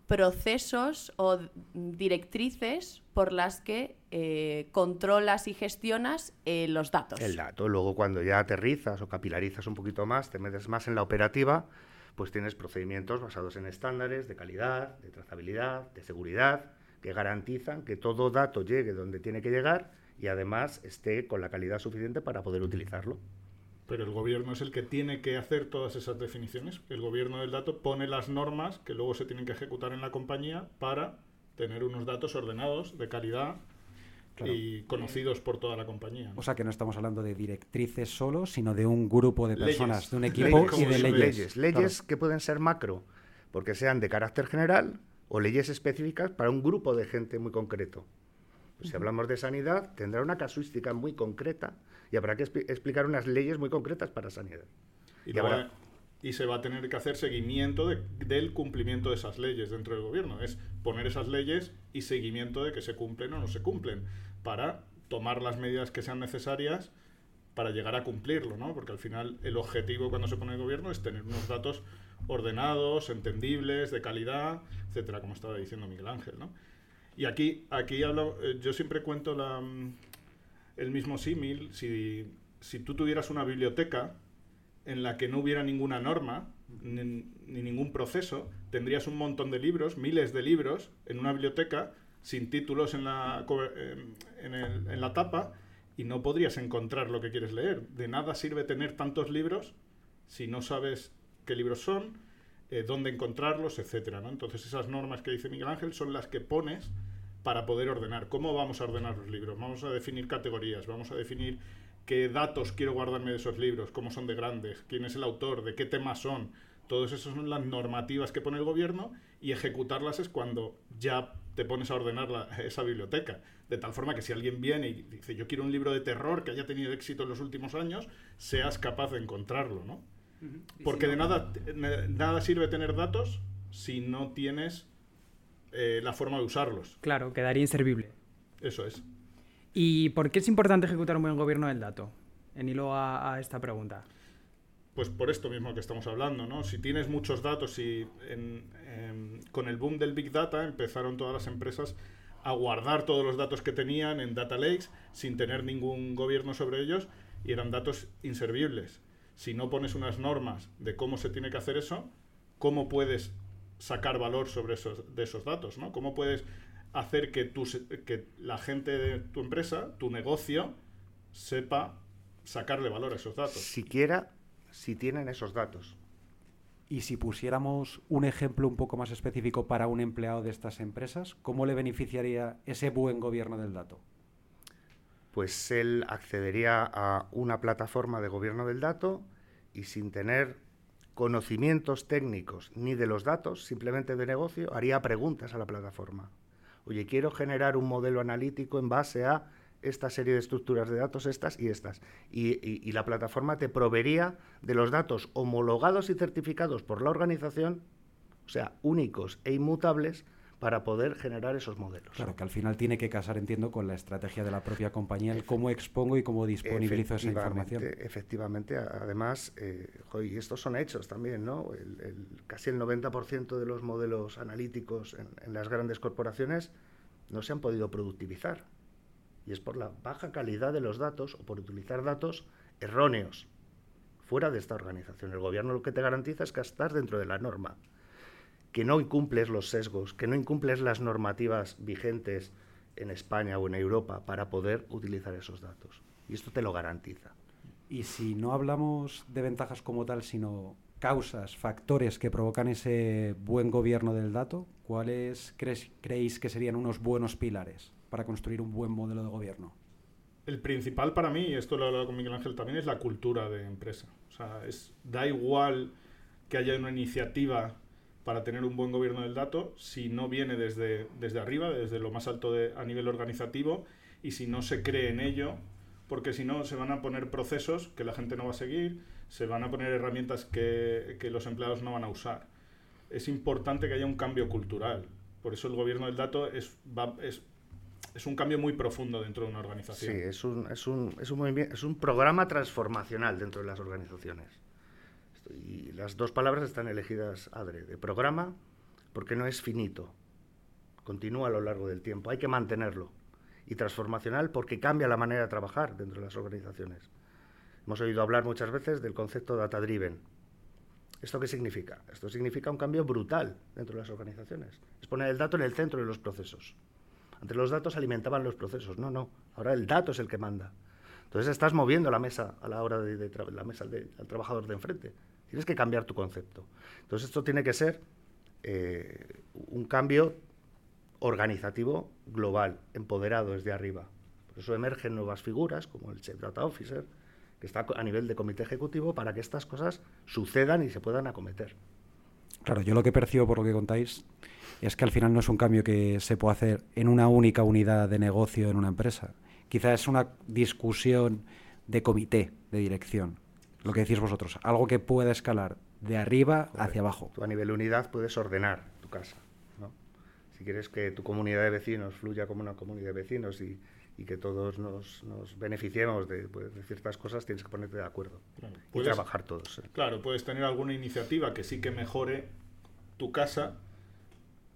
procesos 0.06 1.12
o 1.16 1.38
directrices 1.72 3.02
por 3.14 3.32
las 3.32 3.60
que 3.60 3.96
eh, 4.10 4.68
controlas 4.72 5.48
y 5.48 5.54
gestionas 5.54 6.32
eh, 6.44 6.66
los 6.68 6.90
datos. 6.90 7.20
El 7.20 7.36
dato. 7.36 7.68
Luego, 7.68 7.94
cuando 7.94 8.22
ya 8.22 8.38
aterrizas 8.38 9.00
o 9.00 9.08
capilarizas 9.08 9.66
un 9.66 9.74
poquito 9.74 10.04
más, 10.06 10.30
te 10.30 10.38
metes 10.38 10.68
más 10.68 10.88
en 10.88 10.94
la 10.94 11.02
operativa, 11.02 11.66
pues 12.14 12.30
tienes 12.30 12.54
procedimientos 12.54 13.20
basados 13.20 13.56
en 13.56 13.66
estándares 13.66 14.28
de 14.28 14.36
calidad, 14.36 14.98
de 14.98 15.10
trazabilidad, 15.10 15.92
de 15.92 16.02
seguridad, 16.02 16.72
que 17.00 17.12
garantizan 17.12 17.82
que 17.82 17.96
todo 17.96 18.30
dato 18.30 18.62
llegue 18.62 18.92
donde 18.92 19.20
tiene 19.20 19.42
que 19.42 19.50
llegar 19.50 19.92
y 20.18 20.28
además 20.28 20.80
esté 20.84 21.26
con 21.26 21.40
la 21.40 21.48
calidad 21.48 21.78
suficiente 21.78 22.20
para 22.20 22.42
poder 22.42 22.62
utilizarlo. 22.62 23.18
Pero 23.86 24.04
el 24.04 24.10
gobierno 24.10 24.52
es 24.52 24.60
el 24.62 24.70
que 24.70 24.82
tiene 24.82 25.20
que 25.20 25.36
hacer 25.36 25.66
todas 25.66 25.94
esas 25.96 26.18
definiciones. 26.18 26.80
El 26.88 27.00
gobierno 27.02 27.38
del 27.40 27.50
dato 27.50 27.78
pone 27.82 28.06
las 28.06 28.28
normas 28.28 28.78
que 28.78 28.94
luego 28.94 29.12
se 29.14 29.26
tienen 29.26 29.44
que 29.44 29.52
ejecutar 29.52 29.92
en 29.92 30.00
la 30.00 30.10
compañía 30.10 30.68
para 30.78 31.18
tener 31.56 31.84
unos 31.84 32.06
datos 32.06 32.34
ordenados, 32.34 32.96
de 32.98 33.08
calidad 33.08 33.56
Claro. 34.36 34.52
y 34.52 34.82
conocidos 34.88 35.40
por 35.40 35.58
toda 35.58 35.76
la 35.76 35.86
compañía. 35.86 36.30
¿no? 36.30 36.40
O 36.40 36.42
sea 36.42 36.56
que 36.56 36.64
no 36.64 36.70
estamos 36.70 36.96
hablando 36.96 37.22
de 37.22 37.36
directrices 37.36 38.08
solo, 38.10 38.46
sino 38.46 38.74
de 38.74 38.84
un 38.84 39.08
grupo 39.08 39.46
de 39.46 39.54
Leyes. 39.54 39.76
personas, 39.76 40.10
de 40.10 40.16
un 40.16 40.22
Leyes, 40.22 40.38
equipo 40.40 40.66
y 40.76 40.84
de 40.86 40.98
leyes. 40.98 41.56
Leyes, 41.56 41.56
leyes 41.56 42.02
que 42.02 42.16
pueden 42.16 42.40
ser 42.40 42.58
macro, 42.58 43.04
porque 43.52 43.76
sean 43.76 44.00
de 44.00 44.08
carácter 44.08 44.46
general, 44.46 44.98
o 45.28 45.38
leyes 45.38 45.68
específicas 45.68 46.32
para 46.32 46.50
un 46.50 46.64
grupo 46.64 46.96
de 46.96 47.04
gente 47.06 47.38
muy 47.38 47.52
concreto. 47.52 48.04
Pues 48.78 48.90
si 48.90 48.96
hablamos 48.96 49.28
de 49.28 49.36
sanidad, 49.36 49.94
tendrá 49.94 50.20
una 50.22 50.36
casuística 50.36 50.92
muy 50.94 51.12
concreta 51.14 51.74
y 52.10 52.16
habrá 52.16 52.36
que 52.36 52.44
expli- 52.44 52.68
explicar 52.70 53.06
unas 53.06 53.26
leyes 53.26 53.58
muy 53.58 53.70
concretas 53.70 54.10
para 54.10 54.30
sanidad. 54.30 54.64
Y, 55.26 55.34
Y 55.36 55.38
ahora- 55.38 55.70
y 56.22 56.32
se 56.32 56.46
va 56.46 56.56
a 56.56 56.60
tener 56.60 56.88
que 56.88 56.96
hacer 56.96 57.16
seguimiento 57.16 57.86
de- 57.88 58.02
del 58.24 58.52
cumplimiento 58.52 59.10
de 59.10 59.16
esas 59.16 59.38
leyes 59.38 59.70
dentro 59.70 59.94
del 59.94 60.02
gobierno. 60.02 60.40
Es 60.40 60.58
poner 60.82 61.06
esas 61.06 61.28
leyes 61.28 61.72
y 61.92 62.02
seguimiento 62.02 62.64
de 62.64 62.72
que 62.72 62.82
se 62.82 62.94
cumplen 62.94 63.32
o 63.34 63.38
no 63.38 63.46
se 63.46 63.62
cumplen 63.62 64.04
para 64.42 64.84
tomar 65.08 65.42
las 65.42 65.58
medidas 65.58 65.90
que 65.90 66.02
sean 66.02 66.18
necesarias 66.18 66.90
para 67.54 67.70
llegar 67.70 67.94
a 67.94 68.02
cumplirlo, 68.04 68.56
¿no? 68.56 68.74
Porque 68.74 68.90
al 68.92 68.98
final 68.98 69.38
el 69.44 69.56
objetivo 69.56 70.10
cuando 70.10 70.26
se 70.26 70.36
pone 70.36 70.52
el 70.54 70.58
gobierno 70.58 70.90
es 70.90 71.02
tener 71.02 71.22
unos 71.22 71.46
datos 71.46 71.82
ordenados, 72.26 73.10
entendibles, 73.10 73.90
de 73.90 74.00
calidad, 74.00 74.62
etcétera, 74.88 75.20
como 75.20 75.34
estaba 75.34 75.56
diciendo 75.56 75.86
Miguel 75.86 76.08
Ángel, 76.08 76.34
¿no? 76.38 76.50
Y 77.16 77.26
aquí, 77.26 77.66
aquí 77.70 78.02
hablo, 78.02 78.36
eh, 78.42 78.58
yo 78.60 78.72
siempre 78.72 79.02
cuento 79.02 79.34
la, 79.34 79.60
mm, 79.60 79.94
el 80.76 80.90
mismo 80.90 81.18
símil. 81.18 81.70
Si, 81.72 82.26
si 82.60 82.78
tú 82.80 82.94
tuvieras 82.94 83.30
una 83.30 83.44
biblioteca 83.44 84.16
en 84.86 85.02
la 85.02 85.16
que 85.16 85.28
no 85.28 85.38
hubiera 85.38 85.62
ninguna 85.62 86.00
norma 86.00 86.48
ni, 86.82 87.04
ni 87.46 87.62
ningún 87.62 87.92
proceso, 87.92 88.50
tendrías 88.70 89.06
un 89.06 89.16
montón 89.16 89.50
de 89.50 89.58
libros, 89.58 89.96
miles 89.98 90.32
de 90.32 90.42
libros, 90.42 90.90
en 91.06 91.18
una 91.20 91.32
biblioteca 91.32 91.92
sin 92.22 92.50
títulos 92.50 92.94
en 92.94 93.04
la, 93.04 93.46
en, 93.76 94.14
en 94.44 94.54
el- 94.54 94.90
en 94.90 95.00
la 95.00 95.12
tapa 95.12 95.52
y 95.96 96.04
no 96.04 96.22
podrías 96.22 96.56
encontrar 96.58 97.10
lo 97.10 97.20
que 97.20 97.30
quieres 97.30 97.52
leer. 97.52 97.82
De 97.88 98.08
nada 98.08 98.34
sirve 98.34 98.64
tener 98.64 98.96
tantos 98.96 99.30
libros 99.30 99.74
si 100.28 100.46
no 100.48 100.62
sabes 100.62 101.12
qué 101.46 101.54
libros 101.56 101.80
son, 101.82 102.18
eh, 102.74 102.82
dónde 102.82 103.10
encontrarlos, 103.10 103.78
etcétera. 103.78 104.20
Entonces 104.28 104.66
esas 104.66 104.88
normas 104.88 105.22
que 105.22 105.30
dice 105.30 105.48
Miguel 105.48 105.68
Ángel 105.68 105.92
son 105.92 106.12
las 106.12 106.26
que 106.26 106.40
pones 106.40 106.90
para 107.44 107.66
poder 107.66 107.88
ordenar. 107.88 108.28
¿Cómo 108.28 108.52
vamos 108.52 108.80
a 108.80 108.84
ordenar 108.84 109.16
los 109.16 109.30
libros? 109.30 109.56
Vamos 109.56 109.84
a 109.84 109.90
definir 109.90 110.26
categorías, 110.26 110.88
vamos 110.88 111.12
a 111.12 111.14
definir 111.14 111.60
qué 112.04 112.28
datos 112.28 112.72
quiero 112.72 112.92
guardarme 112.92 113.30
de 113.30 113.36
esos 113.36 113.58
libros, 113.58 113.92
cómo 113.92 114.10
son 114.10 114.26
de 114.26 114.34
grandes, 114.34 114.84
quién 114.88 115.04
es 115.04 115.14
el 115.14 115.22
autor, 115.22 115.62
de 115.62 115.76
qué 115.76 115.84
temas 115.84 116.18
son. 116.18 116.50
Todas 116.88 117.12
esas 117.12 117.32
son 117.32 117.48
las 117.48 117.64
normativas 117.64 118.32
que 118.32 118.40
pone 118.40 118.58
el 118.58 118.64
gobierno 118.64 119.12
y 119.40 119.52
ejecutarlas 119.52 120.18
es 120.18 120.28
cuando 120.28 120.76
ya 120.98 121.32
te 121.54 121.64
pones 121.64 121.92
a 121.92 121.94
ordenar 121.94 122.48
esa 122.58 122.82
biblioteca. 122.82 123.40
De 123.68 123.78
tal 123.78 123.92
forma 123.92 124.16
que 124.16 124.22
si 124.22 124.32
alguien 124.32 124.60
viene 124.60 124.88
y 124.88 125.02
dice 125.02 125.36
yo 125.36 125.46
quiero 125.46 125.62
un 125.62 125.70
libro 125.70 125.92
de 125.92 126.00
terror 126.00 126.42
que 126.42 126.50
haya 126.50 126.66
tenido 126.66 126.92
éxito 126.92 127.22
en 127.22 127.28
los 127.28 127.38
últimos 127.38 127.76
años, 127.76 128.08
seas 128.36 128.80
capaz 128.80 129.12
de 129.12 129.18
encontrarlo, 129.18 129.84
¿no? 129.84 130.02
Porque 130.82 131.06
de 131.06 131.16
nada, 131.16 131.52
nada 132.08 132.40
sirve 132.40 132.68
tener 132.68 132.94
datos 132.94 133.40
si 133.70 134.00
no 134.00 134.32
tienes 134.32 134.86
eh, 135.72 136.00
la 136.02 136.12
forma 136.12 136.38
de 136.38 136.44
usarlos. 136.44 136.98
Claro, 137.00 137.32
quedaría 137.32 137.62
inservible. 137.62 138.12
Eso 138.60 138.86
es. 138.86 139.02
¿Y 139.72 140.10
por 140.10 140.30
qué 140.30 140.38
es 140.38 140.48
importante 140.48 140.86
ejecutar 140.86 141.16
un 141.16 141.22
buen 141.22 141.36
gobierno 141.36 141.66
del 141.66 141.80
dato? 141.80 142.10
En 142.54 142.68
hilo 142.68 142.94
a, 142.94 143.34
a 143.34 143.40
esta 143.40 143.60
pregunta. 143.60 144.04
Pues 144.94 145.10
por 145.10 145.28
esto 145.30 145.50
mismo 145.50 145.74
que 145.74 145.80
estamos 145.80 146.06
hablando, 146.06 146.46
¿no? 146.46 146.62
Si 146.62 146.78
tienes 146.78 147.08
muchos 147.08 147.42
datos 147.42 147.80
y 147.80 148.06
en- 148.28 148.62
em, 148.86 149.40
con 149.50 149.66
el 149.68 149.76
boom 149.76 149.98
del 149.98 150.12
Big 150.12 150.30
Data 150.30 150.64
empezaron 150.64 151.16
todas 151.16 151.32
las 151.34 151.48
empresas 151.48 151.96
a 152.44 152.52
guardar 152.52 153.04
todos 153.04 153.24
los 153.24 153.36
datos 153.36 153.60
que 153.62 153.72
tenían 153.72 154.20
en 154.20 154.34
data 154.34 154.56
lakes 154.56 154.90
sin 155.12 155.36
tener 155.36 155.64
ningún 155.64 156.14
gobierno 156.14 156.54
sobre 156.54 156.80
ellos 156.80 157.08
y 157.42 157.50
eran 157.52 157.72
datos 157.72 158.06
inservibles. 158.22 159.02
Si 159.34 159.54
no 159.54 159.70
pones 159.70 159.94
unas 159.94 160.18
normas 160.18 160.70
de 160.78 160.96
cómo 160.96 161.16
se 161.16 161.30
tiene 161.30 161.50
que 161.50 161.56
hacer 161.56 161.76
eso, 161.76 162.08
¿cómo 162.58 162.88
puedes 162.88 163.32
sacar 163.78 164.18
valor 164.18 164.48
sobre 164.48 164.74
esos, 164.74 165.14
de 165.14 165.22
esos 165.24 165.44
datos? 165.44 165.78
¿no? 165.78 165.92
¿Cómo 165.92 166.14
puedes 166.14 166.44
hacer 166.92 167.32
que, 167.32 167.44
tu 167.44 167.64
que 168.06 168.26
la 168.38 168.58
gente 168.58 168.92
de 168.92 169.18
tu 169.18 169.40
empresa, 169.40 169.96
tu 169.98 170.10
negocio, 170.10 170.74
sepa 171.32 172.00
sacarle 172.44 172.88
valor 172.88 173.12
a 173.12 173.16
esos 173.16 173.34
datos? 173.34 173.60
Siquiera 173.60 174.30
si 174.70 174.94
tienen 174.94 175.28
esos 175.28 175.54
datos. 175.54 175.96
Y 176.88 177.00
si 177.00 177.16
pusiéramos 177.16 178.02
un 178.08 178.24
ejemplo 178.24 178.68
un 178.68 178.76
poco 178.76 178.96
más 178.96 179.10
específico 179.10 179.66
para 179.66 179.86
un 179.86 180.00
empleado 180.00 180.42
de 180.42 180.50
estas 180.50 180.80
empresas, 180.80 181.34
¿cómo 181.36 181.66
le 181.66 181.74
beneficiaría 181.74 182.58
ese 182.66 182.90
buen 182.90 183.20
gobierno 183.20 183.56
del 183.56 183.72
dato? 183.72 184.00
Pues 185.34 185.70
él 185.72 186.06
accedería 186.08 186.88
a 186.94 187.26
una 187.32 187.60
plataforma 187.60 188.20
de 188.20 188.28
gobierno 188.28 188.66
del 188.66 188.78
dato 188.78 189.20
y 189.72 189.82
sin 189.82 190.12
tener 190.12 190.58
conocimientos 191.14 192.06
técnicos 192.06 192.70
ni 192.76 192.94
de 192.94 193.08
los 193.08 193.24
datos, 193.24 193.64
simplemente 193.64 194.14
de 194.14 194.26
negocio, 194.26 194.72
haría 194.72 195.02
preguntas 195.02 195.52
a 195.52 195.58
la 195.58 195.66
plataforma. 195.66 196.30
Oye, 196.84 197.04
quiero 197.06 197.32
generar 197.32 197.76
un 197.76 197.88
modelo 197.88 198.20
analítico 198.20 198.78
en 198.78 198.88
base 198.88 199.24
a 199.24 199.50
esta 199.82 200.08
serie 200.08 200.34
de 200.34 200.38
estructuras 200.38 200.88
de 200.88 200.96
datos, 200.96 201.26
estas 201.26 201.58
y 201.58 201.68
estas. 201.68 202.00
Y, 202.30 202.90
la 202.92 203.04
plataforma 203.04 203.58
te 203.58 203.68
proveería 203.68 204.38
de 204.62 204.74
los 204.74 204.92
datos 204.92 205.30
homologados 205.32 206.10
y 206.10 206.14
certificados 206.14 206.84
por 206.84 207.02
la 207.02 207.10
organización, 207.10 207.82
o 208.46 208.48
sea, 208.48 208.72
únicos 208.82 209.40
e 209.44 209.52
inmutables, 209.52 210.24
para 210.64 210.82
poder 210.82 211.14
generar 211.16 211.54
esos 211.56 211.76
modelos. 211.76 212.16
Claro, 212.16 212.34
que 212.36 212.42
al 212.42 212.48
final 212.48 212.78
tiene 212.78 212.96
que 212.96 213.10
casar, 213.10 213.36
entiendo, 213.36 213.70
con 213.70 213.86
la 213.86 213.92
estrategia 213.92 214.42
de 214.44 214.50
la 214.50 214.64
propia 214.64 214.90
compañía, 214.90 215.34
el 215.34 215.44
cómo 215.44 215.68
expongo 215.68 216.16
y 216.16 216.22
cómo 216.22 216.46
disponibilizo 216.46 217.16
esa 217.16 217.28
información. 217.28 217.84
Efectivamente, 217.98 218.78
además, 218.78 219.52
eh, 219.56 220.00
y 220.22 220.38
estos 220.38 220.62
son 220.62 220.76
hechos 220.76 221.06
también, 221.06 221.44
¿no? 221.44 221.70
El, 221.74 222.26
casi 222.46 222.70
el 222.70 222.80
90% 222.80 223.58
de 223.58 223.66
los 223.66 223.82
modelos 223.82 224.38
analíticos 224.38 225.14
en, 225.44 225.52
las 225.52 225.68
grandes 225.68 226.00
corporaciones 226.00 226.70
no 227.28 227.42
se 227.42 227.52
han 227.52 227.60
podido 227.60 227.90
productivizar. 227.90 228.64
Y 229.44 229.52
es 229.52 229.60
por 229.60 229.76
la 229.76 229.92
baja 230.02 230.32
calidad 230.32 230.72
de 230.72 230.80
los 230.80 230.96
datos 230.96 231.34
o 231.34 231.42
por 231.42 231.60
utilizar 231.60 232.02
datos 232.04 232.46
erróneos 232.80 233.48
fuera 234.24 234.50
de 234.50 234.60
esta 234.60 234.76
organización. 234.76 235.30
El 235.30 235.40
gobierno 235.40 235.74
lo 235.74 235.82
que 235.82 235.92
te 235.92 236.00
garantiza 236.00 236.42
es 236.42 236.52
que 236.52 236.62
estás 236.62 236.94
dentro 236.94 237.18
de 237.18 237.26
la 237.26 237.36
norma 237.36 237.76
que 238.74 238.84
no 238.84 239.00
incumples 239.00 239.50
los 239.50 239.70
sesgos, 239.70 240.14
que 240.14 240.26
no 240.26 240.34
incumples 240.34 240.80
las 240.80 241.00
normativas 241.00 241.76
vigentes 241.78 242.52
en 242.96 243.12
España 243.12 243.56
o 243.56 243.68
en 243.68 243.76
Europa 243.76 244.26
para 244.26 244.50
poder 244.50 244.84
utilizar 244.88 245.32
esos 245.34 245.60
datos. 245.60 246.02
Y 246.28 246.34
esto 246.34 246.50
te 246.50 246.60
lo 246.60 246.72
garantiza. 246.72 247.36
Y 247.88 248.02
si 248.02 248.34
no 248.34 248.50
hablamos 248.50 249.26
de 249.28 249.42
ventajas 249.42 249.80
como 249.80 250.04
tal, 250.04 250.24
sino 250.24 250.76
causas, 250.98 251.56
factores 251.56 252.18
que 252.18 252.32
provocan 252.32 252.66
ese 252.66 253.36
buen 253.38 253.70
gobierno 253.70 254.12
del 254.12 254.32
dato, 254.32 254.66
¿cuáles 254.82 255.54
creéis 255.56 256.40
que 256.40 256.48
serían 256.48 256.74
unos 256.74 256.98
buenos 256.98 257.36
pilares 257.36 257.92
para 258.10 258.24
construir 258.24 258.60
un 258.60 258.72
buen 258.72 258.90
modelo 258.90 259.22
de 259.22 259.28
gobierno? 259.28 259.72
El 260.46 260.60
principal 260.60 261.14
para 261.14 261.30
mí, 261.30 261.42
y 261.42 261.54
esto 261.54 261.76
lo 261.76 261.84
he 261.84 261.86
hablado 261.86 262.06
con 262.06 262.16
Miguel 262.16 262.34
Ángel 262.34 262.56
también, 262.56 262.78
es 262.78 262.86
la 262.86 262.98
cultura 262.98 263.48
de 263.48 263.66
empresa. 263.66 264.08
O 264.30 264.32
sea, 264.32 264.66
es, 264.66 264.92
da 265.04 265.28
igual 265.28 265.92
que 266.48 266.58
haya 266.58 266.76
una 266.76 266.90
iniciativa 266.90 267.76
para 268.24 268.42
tener 268.42 268.64
un 268.64 268.76
buen 268.76 268.90
gobierno 268.90 269.20
del 269.20 269.34
dato 269.34 269.74
si 269.76 270.08
no 270.08 270.28
viene 270.28 270.56
desde, 270.56 271.06
desde 271.20 271.40
arriba, 271.40 271.70
desde 271.70 271.98
lo 271.98 272.10
más 272.10 272.26
alto 272.26 272.54
a 272.76 272.84
nivel 272.84 273.06
organizativo, 273.08 273.84
y 274.22 274.32
si 274.32 274.46
no 274.46 274.62
se 274.62 274.82
cree 274.82 275.10
en 275.10 275.20
ello, 275.20 275.56
porque 276.08 276.32
si 276.32 276.44
no 276.44 276.64
se 276.64 276.76
van 276.76 276.90
a 276.90 277.02
poner 277.02 277.30
procesos 277.30 277.88
que 277.88 278.04
la 278.04 278.14
gente 278.14 278.36
no 278.36 278.44
va 278.44 278.50
a 278.50 278.54
seguir, 278.54 279.02
se 279.28 279.46
van 279.46 279.64
a 279.64 279.70
poner 279.70 279.92
herramientas 279.92 280.46
que, 280.46 281.16
que 281.20 281.30
los 281.30 281.46
empleados 281.46 281.82
no 281.82 281.92
van 281.92 282.04
a 282.04 282.08
usar. 282.08 282.46
Es 283.10 283.28
importante 283.28 283.88
que 283.88 283.94
haya 283.94 284.06
un 284.06 284.16
cambio 284.16 284.48
cultural. 284.48 285.06
Por 285.42 285.52
eso 285.52 285.68
el 285.68 285.74
gobierno 285.74 286.06
del 286.06 286.16
dato 286.16 286.46
es, 286.50 286.78
es, 287.22 287.42
es 288.14 288.26
un 288.26 288.36
cambio 288.36 288.58
muy 288.58 288.72
profundo 288.72 289.22
dentro 289.22 289.44
de 289.44 289.50
una 289.50 289.60
organización. 289.60 290.14
Sí, 290.14 290.22
es 290.22 290.42
un, 290.44 290.70
es 290.70 290.86
un, 290.86 291.14
es 291.20 291.30
un, 291.30 291.58
es 291.58 291.82
un 291.82 291.94
programa 291.96 292.48
transformacional 292.48 293.38
dentro 293.38 293.60
de 293.60 293.66
las 293.66 293.78
organizaciones. 293.78 294.63
Y 295.50 295.92
las 295.92 296.16
dos 296.16 296.32
palabras 296.32 296.64
están 296.64 296.88
elegidas 296.88 297.50
de 297.86 297.98
Programa, 297.98 298.54
porque 299.12 299.36
no 299.36 299.46
es 299.46 299.62
finito, 299.62 300.12
continúa 301.04 301.48
a 301.48 301.50
lo 301.50 301.60
largo 301.60 301.88
del 301.88 302.02
tiempo, 302.02 302.30
hay 302.30 302.38
que 302.38 302.48
mantenerlo. 302.48 303.10
Y 303.66 303.76
transformacional, 303.76 304.50
porque 304.50 304.80
cambia 304.80 305.08
la 305.08 305.16
manera 305.16 305.42
de 305.42 305.48
trabajar 305.48 305.96
dentro 305.96 306.20
de 306.20 306.26
las 306.26 306.36
organizaciones. 306.36 307.10
Hemos 307.86 308.00
oído 308.00 308.20
hablar 308.22 308.44
muchas 308.44 308.70
veces 308.70 309.00
del 309.00 309.14
concepto 309.14 309.56
data 309.56 309.80
driven. 309.80 310.18
¿Esto 311.22 311.40
qué 311.40 311.46
significa? 311.46 312.02
Esto 312.12 312.28
significa 312.28 312.70
un 312.70 312.76
cambio 312.76 313.04
brutal 313.04 313.56
dentro 313.74 313.94
de 313.94 314.02
las 314.02 314.10
organizaciones. 314.10 314.78
Es 315.00 315.08
poner 315.08 315.28
el 315.28 315.38
dato 315.38 315.56
en 315.56 315.62
el 315.62 315.72
centro 315.72 315.98
de 315.98 316.04
los 316.04 316.18
procesos. 316.18 316.74
Antes 317.40 317.56
los 317.56 317.70
datos 317.70 317.96
alimentaban 317.96 318.44
los 318.44 318.54
procesos. 318.54 318.98
No, 318.98 319.10
no. 319.10 319.30
Ahora 319.54 319.72
el 319.72 319.86
dato 319.86 320.12
es 320.12 320.18
el 320.18 320.28
que 320.28 320.38
manda. 320.38 320.72
Entonces 321.24 321.50
estás 321.50 321.72
moviendo 321.72 322.10
la 322.10 322.18
mesa 322.18 322.54
a 322.60 322.68
la 322.68 322.82
hora 322.82 323.00
de, 323.00 323.30
la 323.52 323.64
mesa 323.64 323.84
al 323.84 324.26
trabajador 324.26 324.66
de 324.66 324.74
enfrente. 324.74 325.14
Tienes 325.54 325.66
que 325.66 325.76
cambiar 325.76 326.04
tu 326.04 326.14
concepto. 326.14 326.66
Entonces 327.02 327.28
esto 327.28 327.44
tiene 327.44 327.62
que 327.62 327.72
ser 327.72 328.00
eh, 328.64 329.40
un 329.68 329.84
cambio 329.84 330.34
organizativo 331.20 332.10
global, 332.26 332.80
empoderado 332.92 333.52
desde 333.52 333.70
arriba. 333.70 334.08
Por 334.48 334.58
eso 334.58 334.74
emergen 334.74 335.14
nuevas 335.14 335.42
figuras 335.42 335.86
como 335.86 336.10
el 336.10 336.20
Chief 336.20 336.40
Data 336.40 336.64
Officer, 336.64 337.04
que 337.60 337.68
está 337.68 337.86
a 337.94 338.02
nivel 338.02 338.26
de 338.26 338.34
comité 338.34 338.64
ejecutivo 338.64 339.14
para 339.14 339.32
que 339.32 339.38
estas 339.38 339.64
cosas 339.64 340.00
sucedan 340.26 340.82
y 340.82 340.90
se 340.90 341.00
puedan 341.00 341.28
acometer. 341.28 341.76
Claro, 342.64 342.80
yo 342.80 342.92
lo 342.92 343.04
que 343.04 343.12
percibo 343.12 343.46
por 343.46 343.58
lo 343.58 343.64
que 343.64 343.70
contáis 343.70 344.24
es 344.80 344.96
que 344.96 345.04
al 345.04 345.12
final 345.12 345.32
no 345.32 345.38
es 345.38 345.48
un 345.48 345.56
cambio 345.56 345.84
que 345.84 346.18
se 346.18 346.36
puede 346.36 346.50
hacer 346.50 346.82
en 346.96 347.06
una 347.06 347.28
única 347.28 347.62
unidad 347.62 348.08
de 348.08 348.18
negocio 348.18 348.70
en 348.70 348.76
una 348.76 348.88
empresa. 348.88 349.34
Quizás 349.68 350.00
es 350.00 350.08
una 350.08 350.30
discusión 350.48 351.44
de 351.86 352.02
comité 352.02 352.50
de 352.72 352.78
dirección 352.78 353.43
lo 353.84 353.92
que 353.92 354.00
decís 354.00 354.18
vosotros, 354.18 354.58
algo 354.62 354.86
que 354.86 354.98
pueda 354.98 355.30
escalar 355.30 355.76
de 356.00 356.16
arriba 356.16 356.70
hacia 356.76 357.02
abajo. 357.02 357.30
Tú 357.34 357.44
a 357.44 357.46
nivel 357.46 357.70
unidad 357.70 358.10
puedes 358.10 358.36
ordenar 358.36 358.82
tu 359.00 359.10
casa. 359.10 359.36
¿no? 359.78 359.92
Si 360.56 360.64
quieres 360.64 360.88
que 360.88 361.10
tu 361.10 361.22
comunidad 361.22 361.62
de 361.62 361.70
vecinos 361.70 362.14
fluya 362.14 362.46
como 362.46 362.62
una 362.62 362.74
comunidad 362.74 363.08
de 363.08 363.12
vecinos 363.12 363.60
y, 363.60 363.78
que 364.26 364.36
todos 364.36 364.78
nos, 364.78 365.24
beneficiemos 365.58 366.26
pues, 366.52 366.74
de, 366.74 366.82
ciertas 366.84 367.18
cosas, 367.18 367.44
tienes 367.44 367.62
que 367.62 367.68
ponerte 367.68 367.96
de 367.96 368.04
acuerdo 368.04 368.40
y 368.94 369.02
trabajar 369.02 369.42
todos. 369.42 369.80
¿eh? 369.80 369.90
Claro, 369.92 370.22
puedes 370.22 370.44
tener 370.44 370.64
alguna 370.64 370.94
iniciativa 370.94 371.52
que 371.52 371.64
sí 371.64 371.80
que 371.80 371.90
mejore 371.90 372.48
tu 373.16 373.32
casa, 373.32 373.76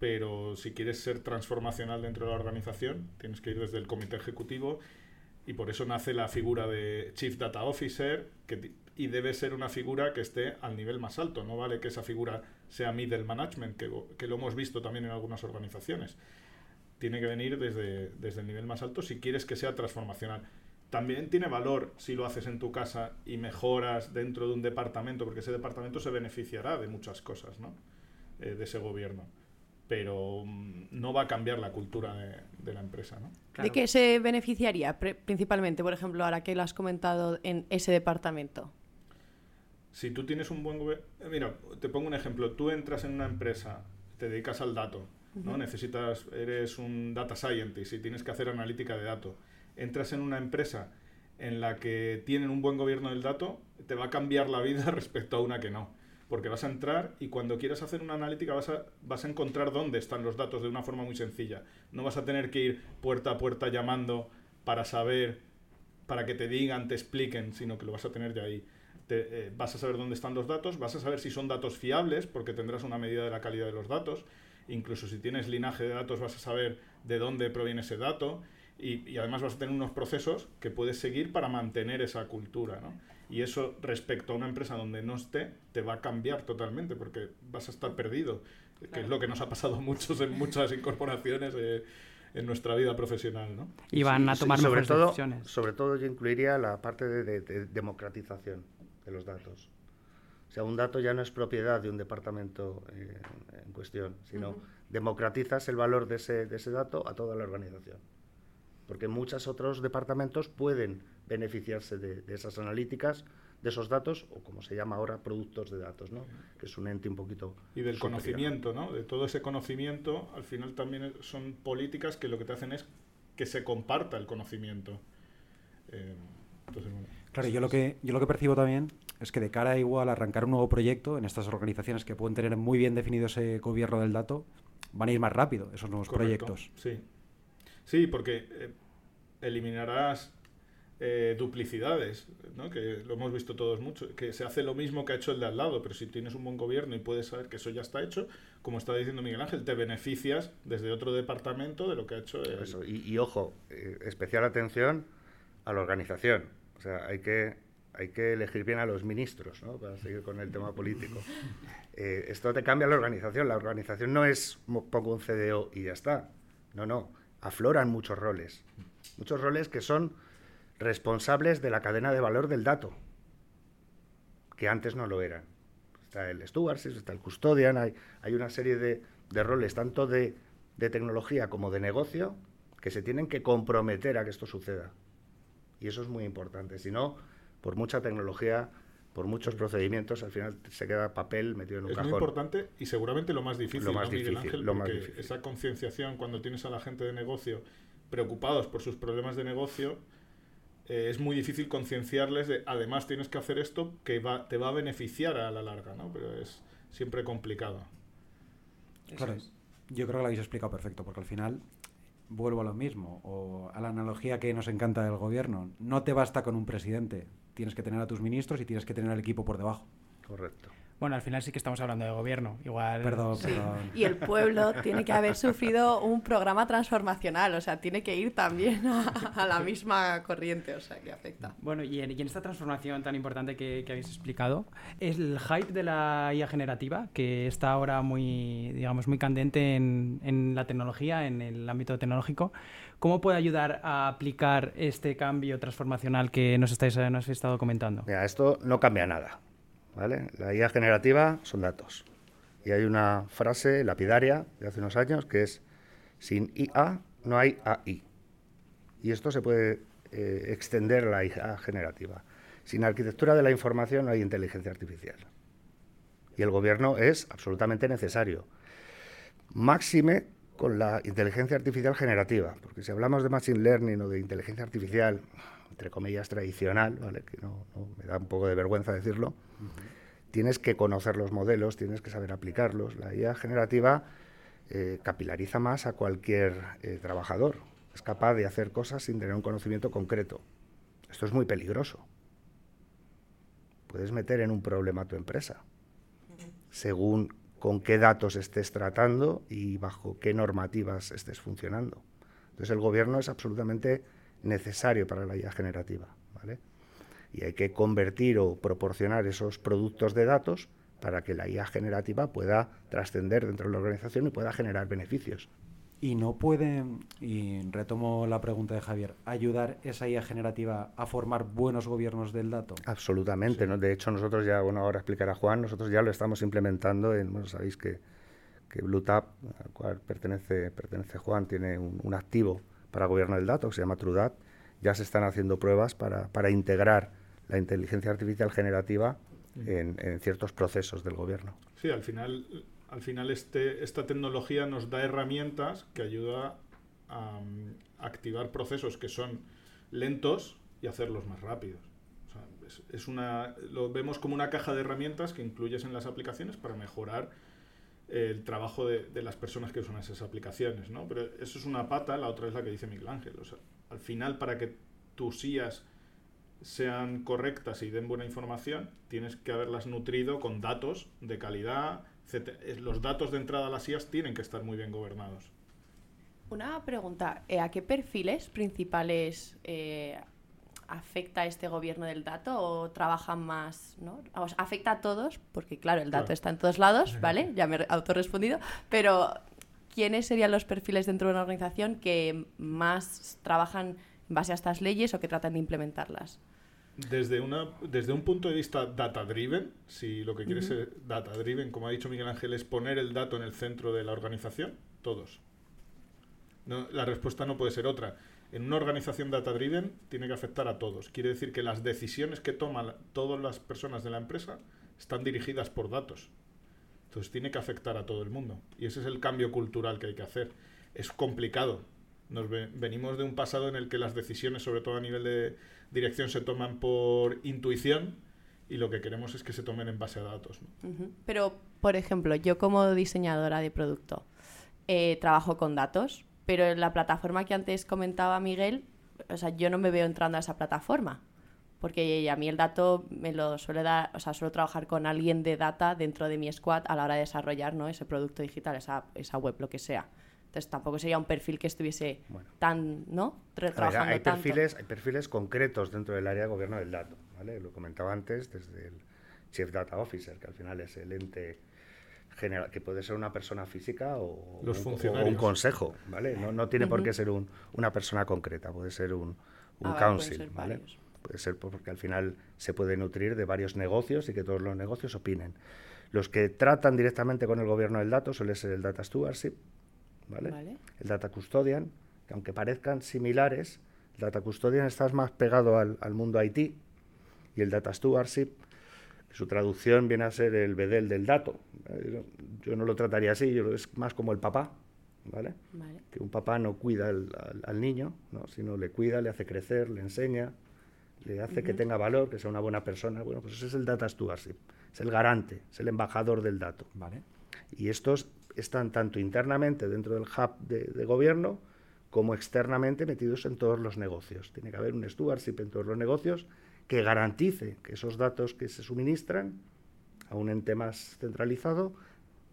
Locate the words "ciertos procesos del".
340.20-341.14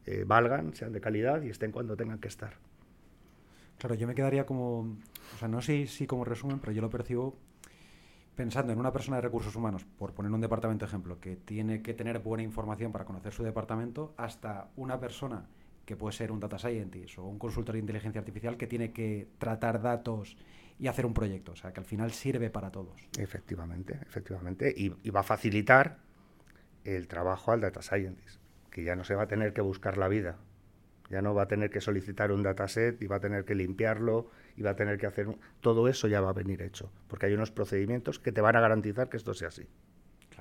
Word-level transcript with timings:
eh, 0.05 0.23
valgan, 0.27 0.73
sean 0.75 0.91
de 0.91 1.01
calidad 1.01 1.41
y 1.41 1.49
estén 1.49 1.71
cuando 1.71 1.95
tengan 1.95 2.19
que 2.19 2.27
estar. 2.27 2.57
Claro, 3.77 3.95
yo 3.95 4.07
me 4.07 4.15
quedaría 4.15 4.45
como, 4.45 4.79
o 5.35 5.37
sea, 5.39 5.47
no 5.47 5.61
sé 5.61 5.87
si 5.87 6.05
como 6.05 6.25
resumen, 6.25 6.59
pero 6.59 6.71
yo 6.71 6.81
lo 6.81 6.89
percibo 6.89 7.37
pensando 8.35 8.73
en 8.73 8.79
una 8.79 8.91
persona 8.91 9.17
de 9.17 9.21
recursos 9.21 9.55
humanos, 9.55 9.85
por 9.97 10.13
poner 10.13 10.31
un 10.31 10.41
departamento 10.41 10.85
ejemplo, 10.85 11.19
que 11.19 11.37
tiene 11.37 11.81
que 11.81 11.93
tener 11.93 12.19
buena 12.19 12.43
información 12.43 12.91
para 12.91 13.05
conocer 13.05 13.33
su 13.33 13.43
departamento, 13.43 14.13
hasta 14.17 14.69
una 14.75 14.99
persona 14.99 15.47
que 15.85 15.95
puede 15.95 16.15
ser 16.15 16.31
un 16.31 16.39
data 16.39 16.57
scientist 16.57 17.19
o 17.19 17.25
un 17.25 17.37
consultor 17.37 17.73
de 17.73 17.79
inteligencia 17.79 18.19
artificial 18.19 18.57
que 18.57 18.67
tiene 18.67 18.91
que 18.91 19.27
tratar 19.37 19.81
datos 19.81 20.35
y 20.79 20.87
hacer 20.87 21.05
un 21.05 21.13
proyecto. 21.13 21.53
O 21.53 21.55
sea, 21.55 21.71
que 21.71 21.79
al 21.79 21.85
final 21.85 22.11
sirve 22.11 22.49
para 22.49 22.71
todos. 22.71 23.07
Efectivamente, 23.17 23.99
efectivamente. 24.01 24.73
Y, 24.75 24.89
va 25.09 25.21
a 25.21 25.23
facilitar 25.23 25.99
el 26.83 27.07
trabajo 27.07 27.51
al 27.51 27.61
data 27.61 27.81
scientist, 27.81 28.39
que 28.71 28.83
ya 28.83 28.95
no 28.95 29.03
se 29.03 29.15
va 29.15 29.23
a 29.23 29.27
tener 29.27 29.53
que 29.53 29.61
buscar 29.61 29.97
la 29.97 30.07
vida. 30.07 30.37
Ya 31.09 31.21
no 31.21 31.35
va 31.35 31.43
a 31.43 31.47
tener 31.47 31.69
que 31.69 31.81
solicitar 31.81 32.31
un 32.31 32.41
dataset 32.41 32.99
y 33.01 33.05
va 33.05 33.17
a 33.17 33.19
tener 33.19 33.45
que 33.45 33.53
limpiarlo 33.53 34.31
y 34.57 34.63
va 34.63 34.71
a 34.71 34.75
tener 34.75 34.97
que 34.97 35.05
hacer... 35.05 35.27
Todo 35.61 35.87
eso 35.87 36.07
ya 36.07 36.19
va 36.19 36.31
a 36.31 36.33
venir 36.33 36.63
hecho, 36.63 36.91
porque 37.07 37.27
hay 37.27 37.33
unos 37.33 37.51
procedimientos 37.51 38.17
que 38.17 38.31
te 38.31 38.41
van 38.41 38.55
a 38.55 38.59
garantizar 38.59 39.07
que 39.07 39.17
esto 39.17 39.35
sea 39.35 39.49
así. 39.49 39.67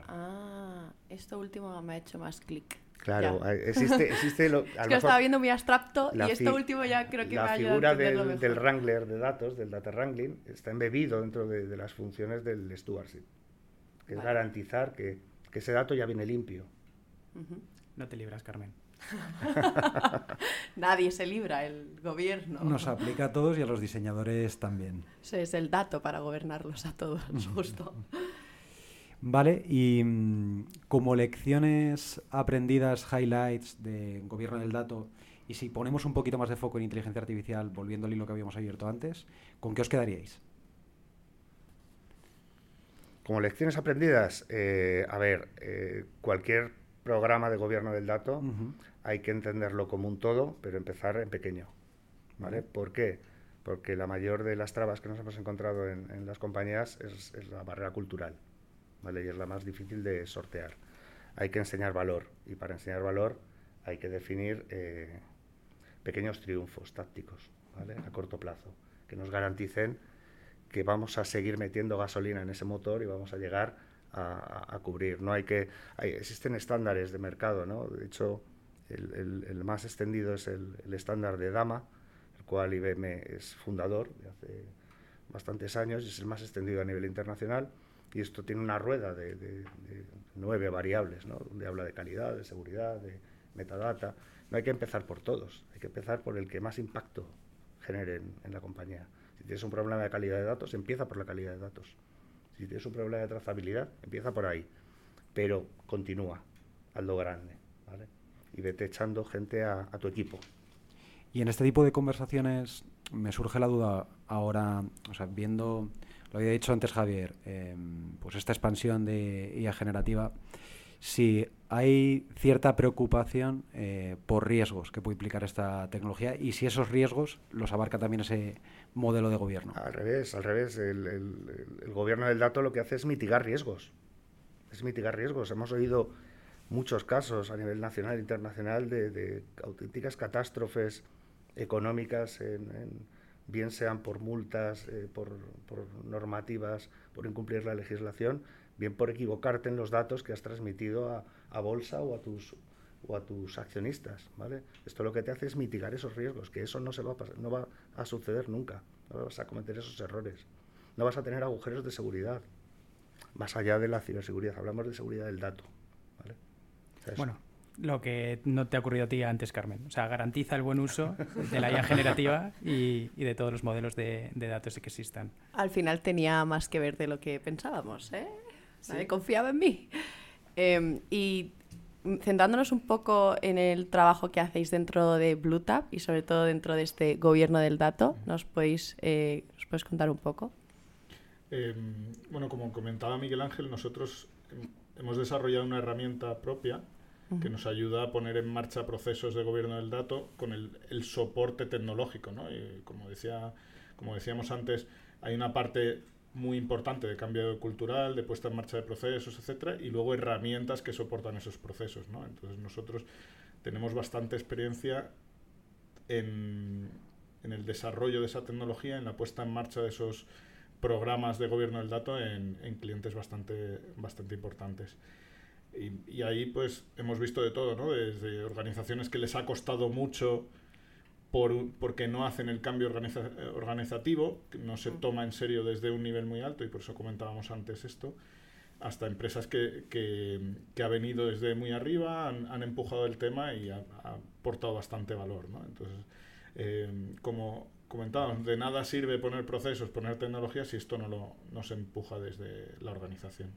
Ah, 0.09 0.90
esto 1.11 1.38
último 1.38 1.83
me 1.83 1.94
ha 1.94 1.96
hecho 1.98 2.18
más 2.18 2.40
clic. 2.40 2.83
Claro, 2.98 3.44
existe, 3.46 4.09
existe 4.12 4.48
lo, 4.48 4.64
es 4.64 4.72
que 4.72 4.88
lo 4.88 4.96
estaba 4.96 5.18
viendo 5.18 5.38
muy 5.38 5.50
abstracto 5.50 6.11
y 6.14 6.30
esto 6.30 6.54
último 6.54 6.85
ya 6.85 7.09
creo 7.11 7.28
que 7.28 7.35
me 7.35 7.40
ha 7.40 7.44
La 7.44 7.57
figura 7.57 7.94
del, 7.94 8.38
del, 8.38 8.54
wrangler 8.54 9.07
de 9.07 9.18
datos, 9.18 9.57
del 9.59 9.70
data 9.70 9.90
wrangling, 9.90 10.40
está 10.46 10.70
embebido 10.70 11.20
dentro 11.20 11.46
de, 11.46 11.76
las 11.76 11.92
funciones 11.92 12.44
del 12.44 12.76
stewardship, 12.76 13.24
que 14.07 14.14
es 14.14 14.22
garantizar 14.22 14.92
que, 14.92 15.18
que, 15.50 15.59
ese 15.59 15.72
dato 15.72 15.94
ya 15.94 16.07
viene 16.07 16.24
limpio. 16.24 16.64
No 17.96 18.09
te 18.09 18.16
libras, 18.16 18.42
Carmen. 18.42 18.72
Nadie 20.76 21.11
se 21.11 21.26
libra, 21.26 21.66
el 21.66 22.00
gobierno. 22.02 22.61
Nos 22.62 22.87
aplica 22.87 23.26
a 23.26 23.33
todos 23.33 23.59
y 23.59 23.62
a 23.62 23.66
los 23.66 23.80
diseñadores 23.80 24.59
también. 24.59 25.04
Ese 25.22 25.42
es 25.42 25.54
el 25.54 25.70
dato 25.70 26.02
para 26.02 26.20
gobernarlos 26.20 26.87
a 26.87 26.92
todos, 26.92 27.22
justo. 27.54 27.94
Vale, 29.26 29.64
y 29.66 30.02
mm, 30.04 30.66
como 30.87 31.16
lecciones 31.16 32.20
aprendidas, 32.30 33.10
highlights 33.10 33.82
de 33.82 34.20
gobierno 34.26 34.58
del 34.58 34.70
dato, 34.70 35.08
y 35.48 35.54
si 35.54 35.70
ponemos 35.70 36.04
un 36.04 36.12
poquito 36.12 36.37
más 36.37 36.50
de 36.50 36.56
foco 36.56 36.76
en 36.76 36.84
inteligencia 36.84 37.22
artificial, 37.22 37.70
volviendo 37.70 38.06
al 38.06 38.12
hilo 38.12 38.26
que 38.26 38.32
habíamos 38.32 38.54
abierto 38.54 38.87
antes, 38.87 39.26
¿con 39.60 39.74
qué 39.74 39.80
os 39.80 39.88
quedaríais? 39.88 40.42
Como 43.24 43.40
lecciones 43.40 43.78
aprendidas, 43.78 44.44
eh, 44.50 45.06
a 45.08 45.16
ver, 45.16 45.48
eh, 45.62 46.04
cualquier 46.20 46.72
programa 47.02 47.48
de 47.48 47.56
gobierno 47.56 47.92
del 47.92 48.04
dato 48.04 48.42
hay 49.04 49.20
que 49.20 49.30
entenderlo 49.30 49.88
como 49.88 50.06
un 50.06 50.18
todo, 50.18 50.58
pero 50.60 50.76
empezar 50.76 51.16
en 51.16 51.30
pequeño. 51.30 51.66
¿Vale? 52.38 52.60
¿Por 52.60 52.92
qué? 52.92 53.20
Porque 53.62 53.96
la 53.96 54.06
mayor 54.06 54.44
de 54.44 54.54
las 54.54 54.74
trabas 54.74 55.00
que 55.00 55.08
nos 55.08 55.18
hemos 55.18 55.38
encontrado 55.38 55.88
en, 55.88 56.26
las 56.26 56.38
compañías 56.38 56.98
es 57.00 57.32
la 57.48 57.62
barrera 57.62 57.92
cultural. 57.92 58.34
Y 59.12 59.28
es 59.28 59.36
la 59.36 59.46
más 59.46 59.64
difícil 59.64 60.02
de 60.02 60.26
sortear. 60.26 60.76
Hay 61.36 61.50
que 61.50 61.58
enseñar 61.58 61.92
valor 61.92 62.26
y 62.46 62.54
para 62.54 62.74
enseñar 62.74 63.02
valor 63.02 63.38
hay 63.84 63.98
que 63.98 64.08
definir 64.08 64.66
eh, 64.70 65.20
pequeños 66.02 66.40
triunfos 66.40 66.94
tácticos, 66.94 67.50
A 67.76 68.10
corto 68.10 68.38
plazo, 68.38 68.72
que 69.08 69.16
nos 69.16 69.30
garanticen 69.30 69.98
que 70.70 70.82
vamos 70.82 71.18
a 71.18 71.24
seguir 71.24 71.58
metiendo 71.58 71.98
gasolina 71.98 72.42
en 72.42 72.50
ese 72.50 72.64
motor 72.64 73.02
y 73.02 73.06
vamos 73.06 73.32
a 73.32 73.36
llegar 73.36 73.76
a, 74.12 74.78
cubrir. 74.82 75.20
No 75.20 75.32
hay 75.32 75.42
que, 75.42 75.68
existen 75.98 76.54
estándares 76.54 77.10
de 77.10 77.18
mercado, 77.18 77.66
¿no? 77.66 77.88
De 77.88 78.06
hecho, 78.06 78.42
el, 78.88 79.62
más 79.64 79.84
extendido 79.84 80.34
es 80.34 80.46
el, 80.46 80.76
el, 80.84 80.94
estándar 80.94 81.36
de 81.36 81.50
Dama, 81.50 81.84
el 82.38 82.44
cual 82.44 82.74
IBM 82.74 83.04
es 83.26 83.54
fundador 83.56 84.14
de 84.14 84.28
hace 84.28 84.64
bastantes 85.30 85.76
años 85.76 86.04
y 86.04 86.08
es 86.08 86.18
el 86.20 86.26
más 86.26 86.42
extendido 86.42 86.80
a 86.80 86.84
nivel 86.84 87.04
internacional 87.04 87.70
y 88.14 88.20
esto 88.20 88.44
tiene 88.44 88.62
una 88.62 88.79
rueda 88.79 89.12
de, 89.12 89.64
nueve 90.37 90.68
variables, 90.68 91.27
¿no? 91.27 91.37
donde 91.37 91.66
habla 91.66 91.85
de 91.85 91.92
calidad, 91.92 92.35
de 92.35 92.44
seguridad, 92.44 93.00
de 93.00 93.18
metadata. 93.55 94.14
No 94.50 94.57
hay 94.57 94.62
que 94.62 94.70
empezar 94.70 95.05
por 95.05 95.20
todos, 95.20 95.64
hay 95.74 95.81
que 95.81 95.88
empezar 95.88 96.22
por 96.22 96.38
el 96.38 96.46
que 96.46 96.61
más 96.61 96.79
impacto 96.79 97.27
genere 97.81 98.22
en, 98.44 98.53
la 98.53 98.61
compañía. 98.61 99.07
Si 99.37 99.44
tienes 99.44 99.64
un 99.64 99.70
problema 99.70 100.00
de 100.00 100.11
calidad 100.11 100.37
de 100.37 100.44
datos, 100.44 100.74
empieza 100.74 101.07
por 101.07 101.16
la 101.16 101.24
calidad 101.24 101.53
de 101.53 101.59
datos. 101.59 101.96
Si 102.57 102.66
tienes 102.66 102.87
un 102.87 102.92
problema 102.92 103.18
de 103.18 103.29
trazabilidad, 103.29 103.88
empieza 104.03 104.33
por 104.33 104.46
ahí. 104.46 104.64
Pero 105.35 105.66
continúa, 105.87 106.40
hazlo 106.94 107.16
grande, 107.16 107.55
¿vale? 107.87 108.07
Y 108.53 108.61
vete 108.61 108.85
echando 108.85 109.24
gente 109.24 109.64
a, 109.64 109.88
a 109.90 109.98
tu 109.98 110.07
equipo. 110.07 110.38
Y 111.33 111.42
en 111.42 111.48
este 111.48 111.64
tipo 111.64 111.83
de 111.83 111.90
conversaciones 111.90 112.85
me 113.12 113.33
surge 113.33 113.59
la 113.59 113.66
duda 113.66 114.07
ahora, 114.29 114.85
o 115.11 115.14
sea, 115.14 115.27
viendo 115.27 115.88
lo 116.32 116.38
había 116.38 116.50
dicho 116.50 116.72
antes 116.72 116.92
Javier, 116.92 117.34
em, 117.44 118.12
pues 118.20 118.34
esta 118.34 118.52
expansión 118.52 119.04
de 119.04 119.54
IA 119.56 119.72
generativa, 119.72 120.32
si 121.04 121.46
hay 121.68 122.26
cierta 122.37 122.76
preocupación 122.76 123.64
eh, 123.74 124.16
por 124.26 124.48
riesgos 124.48 124.90
que 124.90 125.02
puede 125.02 125.14
implicar 125.16 125.44
esta 125.44 125.90
tecnología 125.90 126.34
y 126.34 126.52
si 126.52 126.64
esos 126.64 126.90
riesgos 126.90 127.40
los 127.50 127.72
abarca 127.72 127.98
también 127.98 128.20
ese 128.20 128.60
modelo 128.94 129.28
de 129.28 129.37
gobierno. 129.37 129.74
Al 129.76 129.92
revés, 129.92 130.34
al 130.34 130.44
revés. 130.44 130.78
El, 130.78 131.92
gobierno 131.92 132.26
del 132.26 132.38
dato 132.38 132.62
lo 132.62 132.72
que 132.72 132.80
hace 132.80 132.96
es 132.96 133.04
mitigar 133.04 133.44
riesgos. 133.44 133.92
Es 134.72 134.82
mitigar 134.82 135.14
riesgos. 135.14 135.50
Hemos 135.50 135.72
oído 135.72 136.10
muchos 136.70 137.04
casos 137.04 137.50
a 137.50 137.56
nivel 137.58 137.80
nacional 137.80 138.16
e 138.16 138.20
internacional 138.20 138.88
de, 138.88 139.42
auténticas 139.62 140.16
catástrofes 140.16 141.04
económicas 141.54 142.40
en 142.40 143.06
bien 143.46 143.70
sean 143.70 144.00
por 144.00 144.20
multas, 144.20 144.87
eh, 144.88 145.09
por, 145.12 145.37
normativas, 146.04 146.90
por 147.14 147.26
incumplir 147.26 147.64
la 147.64 147.74
legislación, 147.74 148.42
bien 148.78 148.94
por 148.94 149.11
equivocarte 149.11 149.68
en 149.68 149.76
los 149.76 149.90
datos 149.90 150.22
que 150.22 150.33
has 150.33 150.42
transmitido 150.42 151.24
a, 151.50 151.61
bolsa 151.61 152.00
o 152.00 152.14
a 152.14 152.20
tus 152.20 152.57
o 153.07 153.16
a 153.16 153.20
tus 153.26 153.59
accionistas, 153.59 154.30
¿vale? 154.38 154.62
Esto 154.87 155.04
lo 155.04 155.12
que 155.12 155.22
te 155.22 155.30
hace 155.30 155.44
es 155.44 155.57
mitigar 155.57 155.92
esos 155.92 156.16
riesgos, 156.16 156.50
que 156.50 156.62
eso 156.62 156.80
no 156.80 156.90
se 156.90 157.02
va 157.02 157.12
a 157.12 157.16
no 157.38 157.50
va 157.50 157.68
a 157.96 158.07
suceder 158.07 158.48
nunca. 158.48 158.83
no 159.12 159.26
vas 159.26 159.38
a 159.38 159.46
cometer 159.46 159.76
esos 159.76 160.00
errores, 160.00 160.46
no 160.96 161.04
vas 161.04 161.18
a 161.18 161.22
tener 161.22 161.42
agujeros 161.42 161.85
de 161.85 161.90
seguridad, 161.90 162.40
más 163.35 163.57
allá 163.57 163.78
de 163.78 163.88
la 163.88 164.00
ciberseguridad, 164.00 164.57
hablamos 164.59 164.87
de 164.87 164.94
seguridad 164.94 165.26
del 165.26 165.38
dato. 165.38 165.64
¿vale? 166.18 166.35
Bueno, 167.18 167.37
lo 167.78 168.00
que 168.00 168.40
no 168.44 168.66
te 168.68 168.76
ha 168.76 168.80
ocurrido 168.80 169.04
a 169.04 169.08
ti 169.08 169.22
antes, 169.22 169.52
Carmen. 169.52 169.80
O 169.87 169.90
sea, 169.90 170.06
garantiza 170.08 170.56
el 170.56 170.62
buen 170.62 170.78
uso 170.78 171.16
de 171.50 171.60
la 171.60 171.70
IA 171.72 171.82
generativa 171.82 172.52
y, 172.64 173.10
y 173.16 173.24
de 173.24 173.34
todos 173.34 173.52
los 173.52 173.64
modelos 173.64 173.96
de, 173.96 174.30
de 174.34 174.46
datos 174.48 174.74
que 174.74 174.88
existan. 174.88 175.30
Al 175.52 175.70
final 175.70 176.00
tenía 176.00 176.44
más 176.44 176.68
que 176.68 176.78
ver 176.78 176.96
de 176.96 177.06
lo 177.08 177.18
que 177.20 177.40
pensábamos, 177.40 178.12
¿eh? 178.12 178.28
Nadie 178.88 179.06
confiaba 179.06 179.50
en 179.50 179.58
mí. 179.58 179.88
Em, 180.56 181.00
y 181.10 181.52
centrándonos 182.20 182.70
un 182.70 182.80
poco 182.80 183.34
en 183.40 183.56
el 183.58 183.88
trabajo 183.88 184.30
que 184.30 184.38
hacéis 184.40 184.70
dentro 184.70 185.14
de 185.14 185.34
BlueTap 185.34 185.92
y 185.92 186.00
sobre 186.00 186.22
todo 186.22 186.44
dentro 186.44 186.74
de 186.74 186.82
este 186.82 187.16
gobierno 187.16 187.58
del 187.58 187.78
dato, 187.78 188.16
¿nos 188.26 188.44
podéis, 188.44 188.94
eh, 189.00 189.44
¿nos 189.56 189.66
puedes 189.66 189.84
contar 189.84 190.10
un 190.10 190.18
poco? 190.18 190.52
Eh, 191.50 191.74
bueno, 192.30 192.48
como 192.48 192.72
comentaba 192.72 193.16
Miguel 193.18 193.40
Ángel, 193.40 193.70
nosotros 193.70 194.28
hem- 194.52 194.68
hemos 194.98 195.16
desarrollado 195.16 195.64
una 195.64 195.78
herramienta 195.78 196.40
propia 196.40 196.82
que 197.40 197.50
nos 197.50 197.66
ayuda 197.66 198.02
a 198.02 198.12
poner 198.12 198.37
en 198.37 198.48
marcha 198.48 198.87
procesos 198.87 199.34
de 199.34 199.42
gobierno 199.42 199.76
del 199.76 199.90
dato 199.90 200.30
con 200.37 200.52
el, 200.52 200.78
el 200.90 201.04
soporte 201.04 201.66
tecnológico. 201.66 202.32
¿no? 202.32 202.50
Y 202.50 202.82
como, 202.84 203.08
decía, 203.08 203.54
como 203.96 204.14
decíamos 204.14 204.50
antes, 204.50 204.87
hay 205.20 205.34
una 205.34 205.52
parte 205.52 206.02
muy 206.34 206.58
importante 206.58 207.06
de 207.06 207.16
cambio 207.16 207.58
cultural, 207.60 208.14
de 208.16 208.22
puesta 208.24 208.48
en 208.48 208.56
marcha 208.56 208.76
de 208.76 208.82
procesos, 208.82 209.38
etcétera, 209.38 209.76
y 209.80 209.90
luego 209.90 210.14
herramientas 210.14 210.82
que 210.82 210.92
soportan 210.92 211.37
esos 211.37 211.58
procesos. 211.58 212.08
¿no? 212.08 212.24
Entonces 212.24 212.58
nosotros 212.58 213.04
tenemos 213.62 213.94
bastante 213.94 214.37
experiencia 214.37 215.10
en, 216.08 216.90
en 217.42 217.52
el 217.52 217.64
desarrollo 217.64 218.20
de 218.20 218.26
esa 218.26 218.44
tecnología, 218.44 218.98
en 218.98 219.04
la 219.04 219.16
puesta 219.16 219.42
en 219.42 219.52
marcha 219.52 219.80
de 219.80 219.88
esos 219.88 220.26
programas 220.80 221.38
de 221.38 221.46
gobierno 221.46 221.78
del 221.78 221.88
dato 221.88 222.18
en, 222.18 222.58
en 222.62 222.74
clientes 222.74 223.14
bastante, 223.14 223.80
bastante 223.96 224.34
importantes. 224.34 224.96
Y, 225.76 226.18
y 226.18 226.22
ahí 226.22 226.46
pues 226.46 226.84
hemos 226.96 227.18
visto 227.18 227.42
de 227.42 227.50
todo, 227.50 227.74
¿no? 227.74 227.92
Desde 227.92 228.44
organizaciones 228.44 229.08
que 229.08 229.18
les 229.18 229.34
ha 229.34 229.44
costado 229.44 229.88
mucho 229.88 230.46
por, 231.30 231.70
porque 231.80 232.06
no 232.06 232.26
hacen 232.26 232.48
el 232.48 232.60
cambio 232.60 232.88
organiza- 232.88 233.30
organizativo, 233.54 234.40
que 234.50 234.58
no 234.58 234.76
se 234.76 234.92
toma 234.92 235.24
en 235.24 235.32
serio 235.32 235.64
desde 235.64 235.90
un 235.90 236.02
nivel 236.04 236.26
muy 236.26 236.42
alto, 236.42 236.62
y 236.64 236.68
por 236.68 236.80
eso 236.80 236.94
comentábamos 236.94 237.50
antes 237.50 237.84
esto, 237.84 238.14
hasta 238.78 239.06
empresas 239.06 239.46
que, 239.46 239.87
que, 239.90 240.40
que 240.74 240.82
ha 240.82 240.88
venido 240.88 241.26
desde 241.26 241.54
muy 241.54 241.72
arriba, 241.72 242.28
han, 242.28 242.46
han 242.46 242.62
empujado 242.62 243.06
el 243.06 243.18
tema 243.18 243.54
y 243.54 243.70
ha, 243.70 243.84
ha 244.04 244.14
aportado 244.14 244.74
bastante 244.74 245.14
valor. 245.14 245.48
¿no? 245.48 245.64
Entonces, 245.64 245.96
eh, 246.54 247.16
como 247.20 247.66
comentábamos, 247.88 248.44
de 248.44 248.56
nada 248.56 248.84
sirve 248.84 249.18
poner 249.18 249.44
procesos, 249.44 249.88
poner 249.88 250.18
tecnología 250.18 250.64
si 250.64 250.76
esto 250.76 250.98
no, 250.98 251.08
lo, 251.08 251.34
no 251.50 251.62
se 251.62 251.74
empuja 251.74 252.18
desde 252.18 252.76
la 252.80 252.92
organización. 252.92 253.50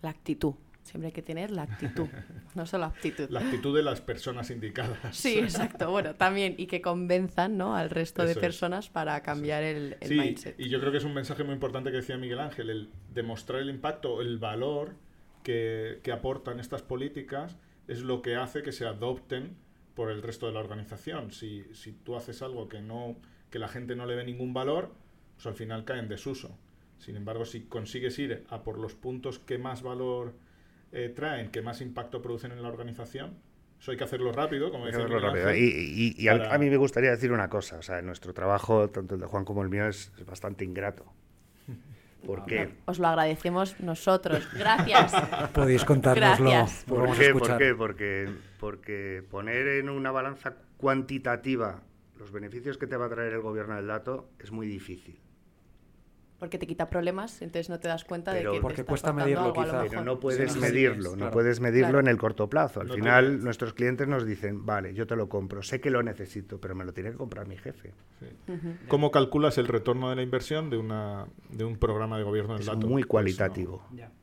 La 0.00 0.10
actitud. 0.10 0.54
Siempre 0.88 1.08
hay 1.08 1.12
que 1.12 1.22
tener 1.22 1.50
la 1.50 1.62
actitud, 1.62 2.08
no 2.54 2.64
solo 2.66 2.86
aptitud. 2.86 3.28
La 3.28 3.40
actitud 3.40 3.76
de 3.76 3.82
las 3.82 4.00
personas 4.00 4.50
indicadas. 4.50 4.98
Sí, 5.16 5.38
exacto. 5.38 5.90
Bueno, 5.90 6.14
también, 6.14 6.54
y 6.56 6.66
que 6.66 6.80
convenzan 6.80 7.58
¿no? 7.58 7.76
al 7.76 7.90
resto 7.90 8.24
de 8.24 8.32
es. 8.32 8.38
personas 8.38 8.88
para 8.88 9.22
cambiar 9.22 9.62
el, 9.62 9.96
el 10.00 10.08
Sí, 10.08 10.14
mindset. 10.14 10.58
y 10.58 10.68
yo 10.70 10.80
creo 10.80 10.90
que 10.90 10.98
es 10.98 11.04
un 11.04 11.12
mensaje 11.14 11.44
muy 11.44 11.52
importante 11.54 11.90
que 11.90 11.98
decía 11.98 12.16
Miguel 12.16 12.40
Ángel, 12.40 12.70
el 12.70 12.88
demostrar 13.12 13.60
el 13.60 13.68
impacto, 13.70 14.22
el 14.22 14.38
valor 14.38 14.94
que, 15.42 16.00
que 16.02 16.10
aportan 16.12 16.58
estas 16.58 16.82
políticas 16.82 17.56
es 17.86 18.00
lo 18.00 18.22
que 18.22 18.36
hace 18.36 18.62
que 18.62 18.72
se 18.72 18.86
adopten 18.86 19.56
por 19.94 20.10
el 20.10 20.22
resto 20.22 20.46
de 20.46 20.52
la 20.52 20.60
organización. 20.60 21.32
Si, 21.32 21.64
si 21.74 21.92
tú 21.92 22.16
haces 22.16 22.40
algo 22.42 22.68
que, 22.68 22.80
no, 22.80 23.16
que 23.50 23.58
la 23.58 23.68
gente 23.68 23.94
no 23.96 24.06
le 24.06 24.14
ve 24.16 24.24
ningún 24.24 24.54
valor, 24.54 24.94
pues 25.36 25.46
al 25.46 25.54
final 25.54 25.84
cae 25.84 25.98
en 25.98 26.08
desuso. 26.08 26.56
Sin 26.98 27.16
embargo, 27.16 27.44
si 27.44 27.62
consigues 27.62 28.18
ir 28.18 28.44
a 28.48 28.62
por 28.62 28.78
los 28.78 28.94
puntos 28.94 29.38
que 29.38 29.58
más 29.58 29.82
valor 29.82 30.34
eh, 30.92 31.12
traen, 31.14 31.50
que 31.50 31.62
más 31.62 31.80
impacto 31.80 32.20
producen 32.22 32.52
en 32.52 32.62
la 32.62 32.68
organización, 32.68 33.34
eso 33.80 33.90
hay 33.92 33.96
que 33.96 34.04
hacerlo 34.04 34.32
rápido, 34.32 34.70
como 34.72 34.86
decía 34.86 35.06
rápido. 35.06 35.54
Y, 35.54 35.58
y- 35.64 36.14
y 36.22 36.28
a, 36.28 36.32
para- 36.38 36.54
a 36.54 36.58
mí 36.58 36.68
me 36.70 36.76
gustaría 36.76 37.10
decir 37.10 37.30
una 37.32 37.48
cosa. 37.48 37.78
O 37.78 37.82
sea, 37.82 38.02
nuestro 38.02 38.32
trabajo, 38.34 38.88
tanto 38.90 39.14
el 39.14 39.20
de 39.20 39.26
Juan 39.26 39.44
como 39.44 39.62
el 39.62 39.68
mío, 39.68 39.86
es, 39.86 40.10
es 40.18 40.26
bastante 40.26 40.64
ingrato. 40.64 41.04
¿Por 42.26 42.44
qué? 42.46 42.70
Os 42.86 42.98
lo 42.98 43.06
agradecemos 43.06 43.78
nosotros. 43.80 44.48
Gracias. 44.58 45.12
Podéis 45.52 45.84
contárnoslo. 45.84 46.50
Gracias. 46.50 46.84
¿Por 46.88 47.16
qué? 47.16 47.32
¿Por 47.34 47.56
qué? 47.58 47.74
Porque, 47.76 48.28
porque 48.58 49.22
poner 49.30 49.68
en 49.68 49.88
una 49.88 50.10
balanza 50.10 50.54
cuantitativa 50.78 51.82
los 52.18 52.32
beneficios 52.32 52.78
que 52.78 52.88
te 52.88 52.96
va 52.96 53.06
a 53.06 53.08
traer 53.08 53.34
el 53.34 53.40
gobierno 53.42 53.76
del 53.76 53.86
dato 53.86 54.30
es 54.40 54.50
muy 54.50 54.66
difícil. 54.66 55.20
Porque 56.38 56.56
te 56.56 56.68
quita 56.68 56.88
problemas, 56.88 57.42
entonces 57.42 57.68
no 57.68 57.80
te 57.80 57.88
das 57.88 58.04
cuenta 58.04 58.30
Pero- 58.32 58.50
de 58.52 58.56
que 58.56 58.58
te 58.58 58.62
Porque 58.62 58.84
cuesta 58.84 59.12
medirlo, 59.12 59.46
algo 59.46 59.60
a 59.60 59.64
lo 59.64 59.64
quizá. 59.64 59.72
mejor. 59.78 59.90
Pero 59.90 60.04
no 60.04 60.20
puedes 60.20 60.52
Sí, 60.52 60.58
medirlo, 60.60 61.10
no 61.10 61.16
claro. 61.16 61.32
puedes 61.32 61.58
medirlo 61.60 61.88
Claro. 61.88 62.00
en 62.00 62.06
el 62.06 62.16
corto 62.16 62.48
plazo. 62.48 62.80
Al 62.80 62.86
No 62.88 62.94
final, 62.94 63.24
tienes- 63.26 63.42
nuestros 63.44 63.72
clientes 63.74 64.06
nos 64.06 64.24
dicen, 64.24 64.64
vale, 64.64 64.94
yo 64.94 65.06
te 65.08 65.16
lo 65.16 65.28
compro, 65.28 65.62
sé 65.64 65.80
que 65.80 65.90
lo 65.90 66.00
necesito, 66.04 66.60
pero 66.60 66.76
me 66.76 66.84
lo 66.84 66.92
tiene 66.92 67.10
que 67.10 67.16
comprar 67.16 67.48
mi 67.48 67.56
jefe. 67.56 67.92
¿Cómo 68.86 69.10
calculas 69.10 69.58
el 69.58 69.66
retorno 69.66 70.10
de 70.10 70.16
la 70.16 70.22
inversión 70.22 70.70
de, 70.70 70.76
una, 70.78 71.26
de 71.50 71.64
un 71.64 71.76
programa 71.76 72.18
de 72.18 72.24
gobierno 72.24 72.52
del 72.52 72.60
Es 72.60 72.66
dato? 72.66 72.86
muy 72.86 73.02
Pues 73.02 73.06
cualitativo. 73.10 73.82
No. 73.90 74.17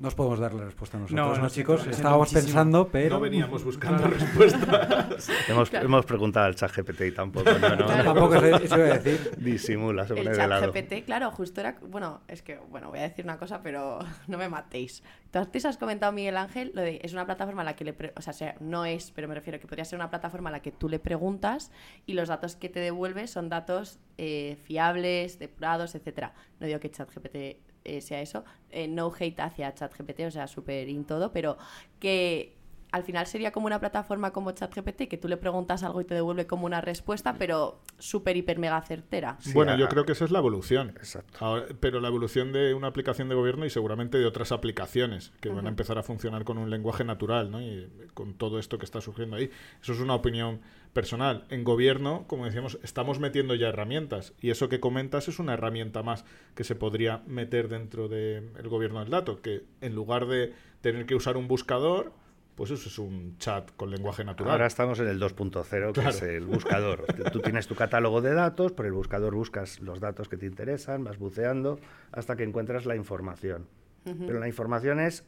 No 0.00 0.08
os 0.08 0.14
podemos 0.14 0.38
dar 0.40 0.54
la 0.54 0.64
respuesta 0.64 0.96
nosotros, 0.98 1.36
No, 1.36 1.42
¿no, 1.42 1.50
chicos? 1.50 1.86
Estábamos 1.86 2.32
muchísimo. 2.32 2.42
pensando, 2.46 2.88
pero... 2.88 3.16
No 3.16 3.20
veníamos 3.20 3.62
buscando 3.62 4.06
respuestas. 4.08 5.28
Hemos, 5.46 5.72
hemos 5.74 6.06
preguntado 6.06 6.46
al 6.46 6.54
chat 6.54 6.72
GPT 6.74 7.02
y 7.02 7.12
tampoco, 7.12 7.50
no, 7.52 7.76
no, 7.76 7.84
Tampoco 7.84 8.34
eso 8.36 8.76
iba 8.78 8.94
a 8.94 8.98
decir. 8.98 9.30
disimula, 9.36 10.06
se 10.06 10.14
El 10.14 10.20
pone 10.20 10.30
de 10.30 10.36
chat 10.36 10.48
lado. 10.48 10.72
GPT, 10.72 11.04
claro, 11.04 11.30
justo 11.32 11.60
era. 11.60 11.76
Bueno, 11.82 12.22
es 12.28 12.40
que, 12.40 12.56
bueno, 12.70 12.88
voy 12.88 13.00
a 13.00 13.02
decir 13.02 13.26
una 13.26 13.36
cosa, 13.38 13.62
pero 13.62 13.98
no 14.26 14.38
me 14.38 14.48
matéis. 14.48 15.02
Tú 15.30 15.38
antes 15.38 15.66
has 15.66 15.76
comentado, 15.76 16.12
Miguel 16.12 16.38
Ángel, 16.38 16.72
lo 16.74 16.80
de 16.80 16.98
es 17.02 17.12
una 17.12 17.26
plataforma 17.26 17.60
a 17.60 17.66
la 17.66 17.76
que 17.76 17.84
le. 17.84 17.92
pre- 17.92 18.14
o 18.16 18.22
sea, 18.22 18.32
sea, 18.32 18.54
no 18.58 18.86
es, 18.86 19.10
pero 19.10 19.28
me 19.28 19.34
refiero 19.34 19.60
que 19.60 19.66
podría 19.66 19.84
ser 19.84 19.98
una 19.98 20.08
plataforma 20.08 20.48
a 20.48 20.52
la 20.52 20.60
que 20.62 20.72
tú 20.72 20.88
le 20.88 20.98
preguntas 20.98 21.70
y 22.06 22.14
los 22.14 22.28
datos 22.28 22.56
que 22.56 22.70
te 22.70 22.80
devuelve 22.80 23.26
son 23.26 23.50
datos 23.50 23.98
eh, 24.16 24.56
fiables, 24.64 25.38
depurados, 25.38 25.94
etcétera. 25.94 26.32
No 26.58 26.66
digo 26.66 26.80
que 26.80 26.90
ChatGPT 26.90 27.36
eh, 27.84 28.00
sea 28.00 28.20
eso. 28.20 28.44
eh, 28.70 28.86
no 28.88 29.12
hate 29.18 29.40
hacia 29.40 29.74
ChatGPT, 29.74 30.20
o 30.26 30.30
sea, 30.30 30.46
súper 30.46 30.88
in 30.88 31.04
todo, 31.04 31.32
pero 31.32 31.56
que 31.98 32.54
al 32.92 33.04
final 33.04 33.24
sería 33.28 33.52
como 33.52 33.66
una 33.66 33.78
plataforma 33.78 34.32
como 34.32 34.50
ChatGPT, 34.50 35.02
que 35.08 35.16
tú 35.16 35.28
le 35.28 35.36
preguntas 35.36 35.84
algo 35.84 36.00
y 36.00 36.04
te 36.04 36.14
devuelve 36.14 36.48
como 36.48 36.66
una 36.66 36.80
respuesta, 36.80 37.36
pero 37.38 37.80
súper, 38.00 38.36
hiper, 38.36 38.58
mega 38.58 38.80
certera. 38.82 39.36
Sí, 39.38 39.52
bueno, 39.52 39.76
yo 39.76 39.84
a- 39.84 39.88
creo 39.88 40.04
que 40.04 40.10
esa 40.12 40.24
es 40.24 40.32
la 40.32 40.40
evolución. 40.40 40.90
Exacto. 40.96 41.38
Ahora- 41.44 41.66
pero 41.78 42.00
la 42.00 42.08
evolución 42.08 42.52
de 42.52 42.74
una 42.74 42.88
aplicación 42.88 43.28
de 43.28 43.36
gobierno 43.36 43.64
y 43.64 43.70
seguramente 43.70 44.18
de 44.18 44.26
otras 44.26 44.50
aplicaciones 44.50 45.32
que 45.40 45.50
van 45.50 45.66
a 45.66 45.68
empezar 45.68 45.98
a 45.98 46.02
funcionar 46.02 46.42
con 46.42 46.58
un 46.58 46.68
lenguaje 46.68 47.04
natural, 47.04 47.52
¿no? 47.52 47.60
Y 47.62 47.88
con 48.14 48.34
todo 48.34 48.58
esto 48.58 48.76
que 48.76 48.86
está 48.86 49.00
surgiendo 49.00 49.36
ahí. 49.36 49.50
Eso 49.80 49.92
es 49.92 50.00
una 50.00 50.14
opinión 50.16 50.60
personal. 50.92 51.44
En 51.50 51.64
gobierno, 51.64 52.24
como 52.26 52.44
decíamos, 52.46 52.78
estamos 52.82 53.18
metiendo 53.20 53.54
ya 53.54 53.68
herramientas 53.68 54.32
y 54.40 54.50
eso 54.50 54.68
que 54.68 54.80
comentas 54.80 55.28
es 55.28 55.38
una 55.38 55.54
herramienta 55.54 56.02
más 56.02 56.24
que 56.54 56.64
se 56.64 56.74
podría 56.74 57.22
meter 57.26 57.68
dentro 57.68 58.08
del 58.08 58.50
gobierno 58.68 59.00
del 59.00 59.10
dato, 59.10 59.40
que 59.40 59.62
en 59.80 59.94
lugar 59.94 60.26
de 60.26 60.52
tener 60.80 61.06
que 61.06 61.14
usar 61.14 61.36
un 61.36 61.46
buscador, 61.48 62.12
pues 62.56 62.70
eso 62.72 62.88
es 62.88 62.98
un 62.98 63.38
chat 63.38 63.70
con 63.76 63.90
lenguaje 63.90 64.24
natural. 64.24 64.52
Ahora 64.52 64.66
estamos 64.66 64.98
en 64.98 65.06
el 65.08 65.18
2.0, 65.20 65.86
que 65.92 65.92
Claro. 65.92 66.10
es 66.10 66.22
el 66.22 66.44
buscador. 66.46 67.06
Tú 67.32 67.40
tienes 67.40 67.66
tu 67.66 67.74
catálogo 67.74 68.20
de 68.20 68.34
datos, 68.34 68.72
por 68.72 68.84
el 68.86 68.92
buscador 68.92 69.34
buscas 69.34 69.80
los 69.80 70.00
datos 70.00 70.28
que 70.28 70.36
te 70.36 70.46
interesan, 70.46 71.04
vas 71.04 71.18
buceando 71.18 71.78
hasta 72.12 72.36
que 72.36 72.42
encuentras 72.42 72.84
la 72.84 72.96
información. 72.96 73.66
Pero 74.04 74.40
la 74.40 74.48
información 74.48 74.98
es, 74.98 75.24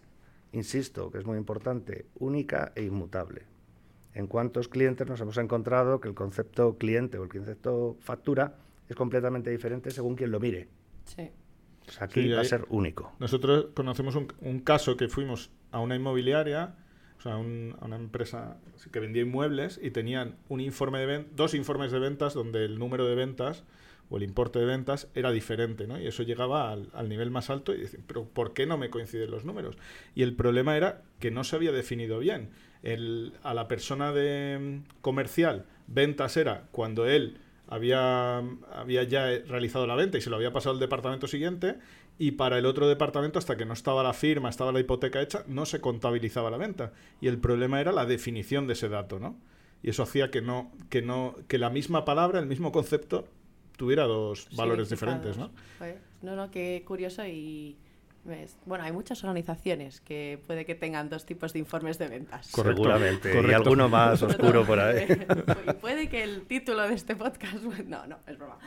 insisto, 0.52 1.10
que 1.10 1.18
es 1.18 1.24
muy 1.26 1.38
importante, 1.38 2.06
única 2.18 2.72
e 2.74 2.82
inmutable. 2.82 3.42
En 4.14 4.26
cuántos 4.26 4.68
clientes 4.68 5.06
nos 5.06 5.20
hemos 5.20 5.38
encontrado 5.38 6.00
que 6.00 6.08
el 6.08 6.14
concepto 6.14 6.76
cliente 6.76 7.18
o 7.18 7.22
el 7.24 7.28
concepto 7.30 7.96
factura 8.00 8.56
es 8.88 8.96
completamente 8.96 9.50
diferente 9.50 9.90
según 9.90 10.16
quien 10.16 10.30
lo 10.30 10.40
mire. 10.40 10.68
Sí. 11.04 11.30
Pues 11.84 12.00
aquí 12.02 12.22
Sí, 12.22 12.28
va 12.30 12.42
a 12.42 12.44
ser 12.44 12.64
único. 12.68 13.12
Nosotros 13.18 13.68
conocemos 13.74 14.14
un, 14.14 14.32
un 14.40 14.60
caso 14.60 14.96
que 14.96 15.08
fuimos 15.08 15.50
a 15.72 15.80
una 15.80 15.96
inmobiliaria, 15.96 16.74
o 17.18 17.22
sea, 17.22 17.36
un- 17.36 17.74
a 17.80 17.86
una 17.86 17.96
empresa 17.96 18.58
que 18.92 19.00
vendía 19.00 19.22
inmuebles 19.22 19.80
y 19.82 19.90
tenían 19.90 20.36
un 20.48 20.60
informe 20.60 20.98
de 21.00 21.06
ven- 21.06 21.26
dos 21.34 21.54
informes 21.54 21.90
de 21.90 21.98
ventas 21.98 22.34
donde 22.34 22.64
el 22.64 22.78
número 22.78 23.06
de 23.06 23.14
ventas 23.14 23.64
o 24.10 24.18
el 24.18 24.22
importe 24.24 24.58
de 24.58 24.66
ventas 24.66 25.08
era 25.14 25.30
diferente, 25.32 25.86
¿no? 25.86 25.98
Y 25.98 26.06
eso 26.06 26.22
llegaba 26.22 26.70
al, 26.70 26.90
al 26.92 27.08
nivel 27.08 27.30
más 27.30 27.48
alto 27.48 27.74
y 27.74 27.80
decían, 27.80 28.04
pero 28.06 28.24
¿por 28.26 28.52
qué 28.52 28.66
no 28.66 28.76
me 28.76 28.90
coinciden 28.90 29.30
los 29.30 29.44
números? 29.46 29.76
Y 30.14 30.22
el 30.22 30.34
problema 30.36 30.76
era 30.76 31.02
que 31.18 31.30
no 31.30 31.44
se 31.44 31.56
había 31.56 31.72
definido 31.72 32.18
bien. 32.18 32.50
El- 32.82 33.32
a 33.42 33.54
la 33.54 33.68
persona 33.68 34.12
de 34.12 34.58
mm, 34.58 35.00
comercial, 35.02 35.64
ventas 35.86 36.36
era 36.36 36.64
cuando 36.72 37.06
él 37.06 37.38
había, 37.68 38.38
había 38.72 39.02
ya 39.04 39.26
realizado 39.46 39.86
la 39.86 39.94
venta 39.94 40.18
y 40.18 40.20
se 40.20 40.30
lo 40.30 40.36
había 40.36 40.52
pasado 40.52 40.74
al 40.74 40.80
departamento 40.80 41.26
siguiente 41.26 41.76
y 42.18 42.32
para 42.32 42.58
el 42.58 42.66
otro 42.66 42.88
departamento 42.88 43.38
hasta 43.38 43.56
que 43.56 43.64
no 43.64 43.72
estaba 43.72 44.02
la 44.02 44.12
firma, 44.12 44.48
estaba 44.50 44.72
la 44.72 44.80
hipoteca 44.80 45.22
hecha, 45.22 45.44
no 45.46 45.64
se 45.64 45.80
contabilizaba 45.80 46.50
la 46.50 46.58
venta 46.58 46.92
y 47.20 47.28
el 47.28 47.38
problema 47.38 47.80
era 47.80 47.92
la 47.92 48.04
definición 48.04 48.66
de 48.66 48.74
ese 48.74 48.88
dato, 48.88 49.18
¿no? 49.18 49.36
Y 49.82 49.90
eso 49.90 50.02
hacía 50.02 50.30
que 50.30 50.42
no 50.42 50.70
que 50.90 51.02
no 51.02 51.34
que 51.48 51.58
la 51.58 51.70
misma 51.70 52.04
palabra, 52.04 52.38
el 52.40 52.46
mismo 52.46 52.70
concepto 52.72 53.26
tuviera 53.76 54.04
dos 54.04 54.48
valores 54.56 54.90
diferentes. 54.90 55.36
¿no? 55.38 55.50
Pues, 55.78 55.94
no, 56.20 56.36
no, 56.36 56.50
qué 56.50 56.84
curioso 56.86 57.26
y... 57.26 57.76
ves, 58.24 58.56
Bueno, 58.64 58.84
hay 58.84 58.92
muchas 58.92 59.22
organizaciones 59.24 60.00
que 60.00 60.40
puede 60.46 60.64
que 60.64 60.74
tengan 60.74 61.08
dos 61.08 61.26
tipos 61.26 61.52
de 61.52 61.58
informes 61.58 61.98
de 61.98 62.08
ventas. 62.08 62.50
Correcto, 62.50 62.82
Seguramente. 62.82 63.42
Y 63.48 63.52
alguno 63.52 63.88
más 63.88 64.22
oscuro 64.22 64.64
por 64.64 64.78
ahí. 64.80 65.06
Y 65.08 65.72
puede 65.80 66.08
que 66.08 66.22
el 66.22 66.42
título 66.46 66.88
de 66.88 66.94
este 66.94 67.16
podcast. 67.16 67.62
No, 67.86 68.06
no, 68.06 68.18
es 68.26 68.38
broma. 68.38 68.58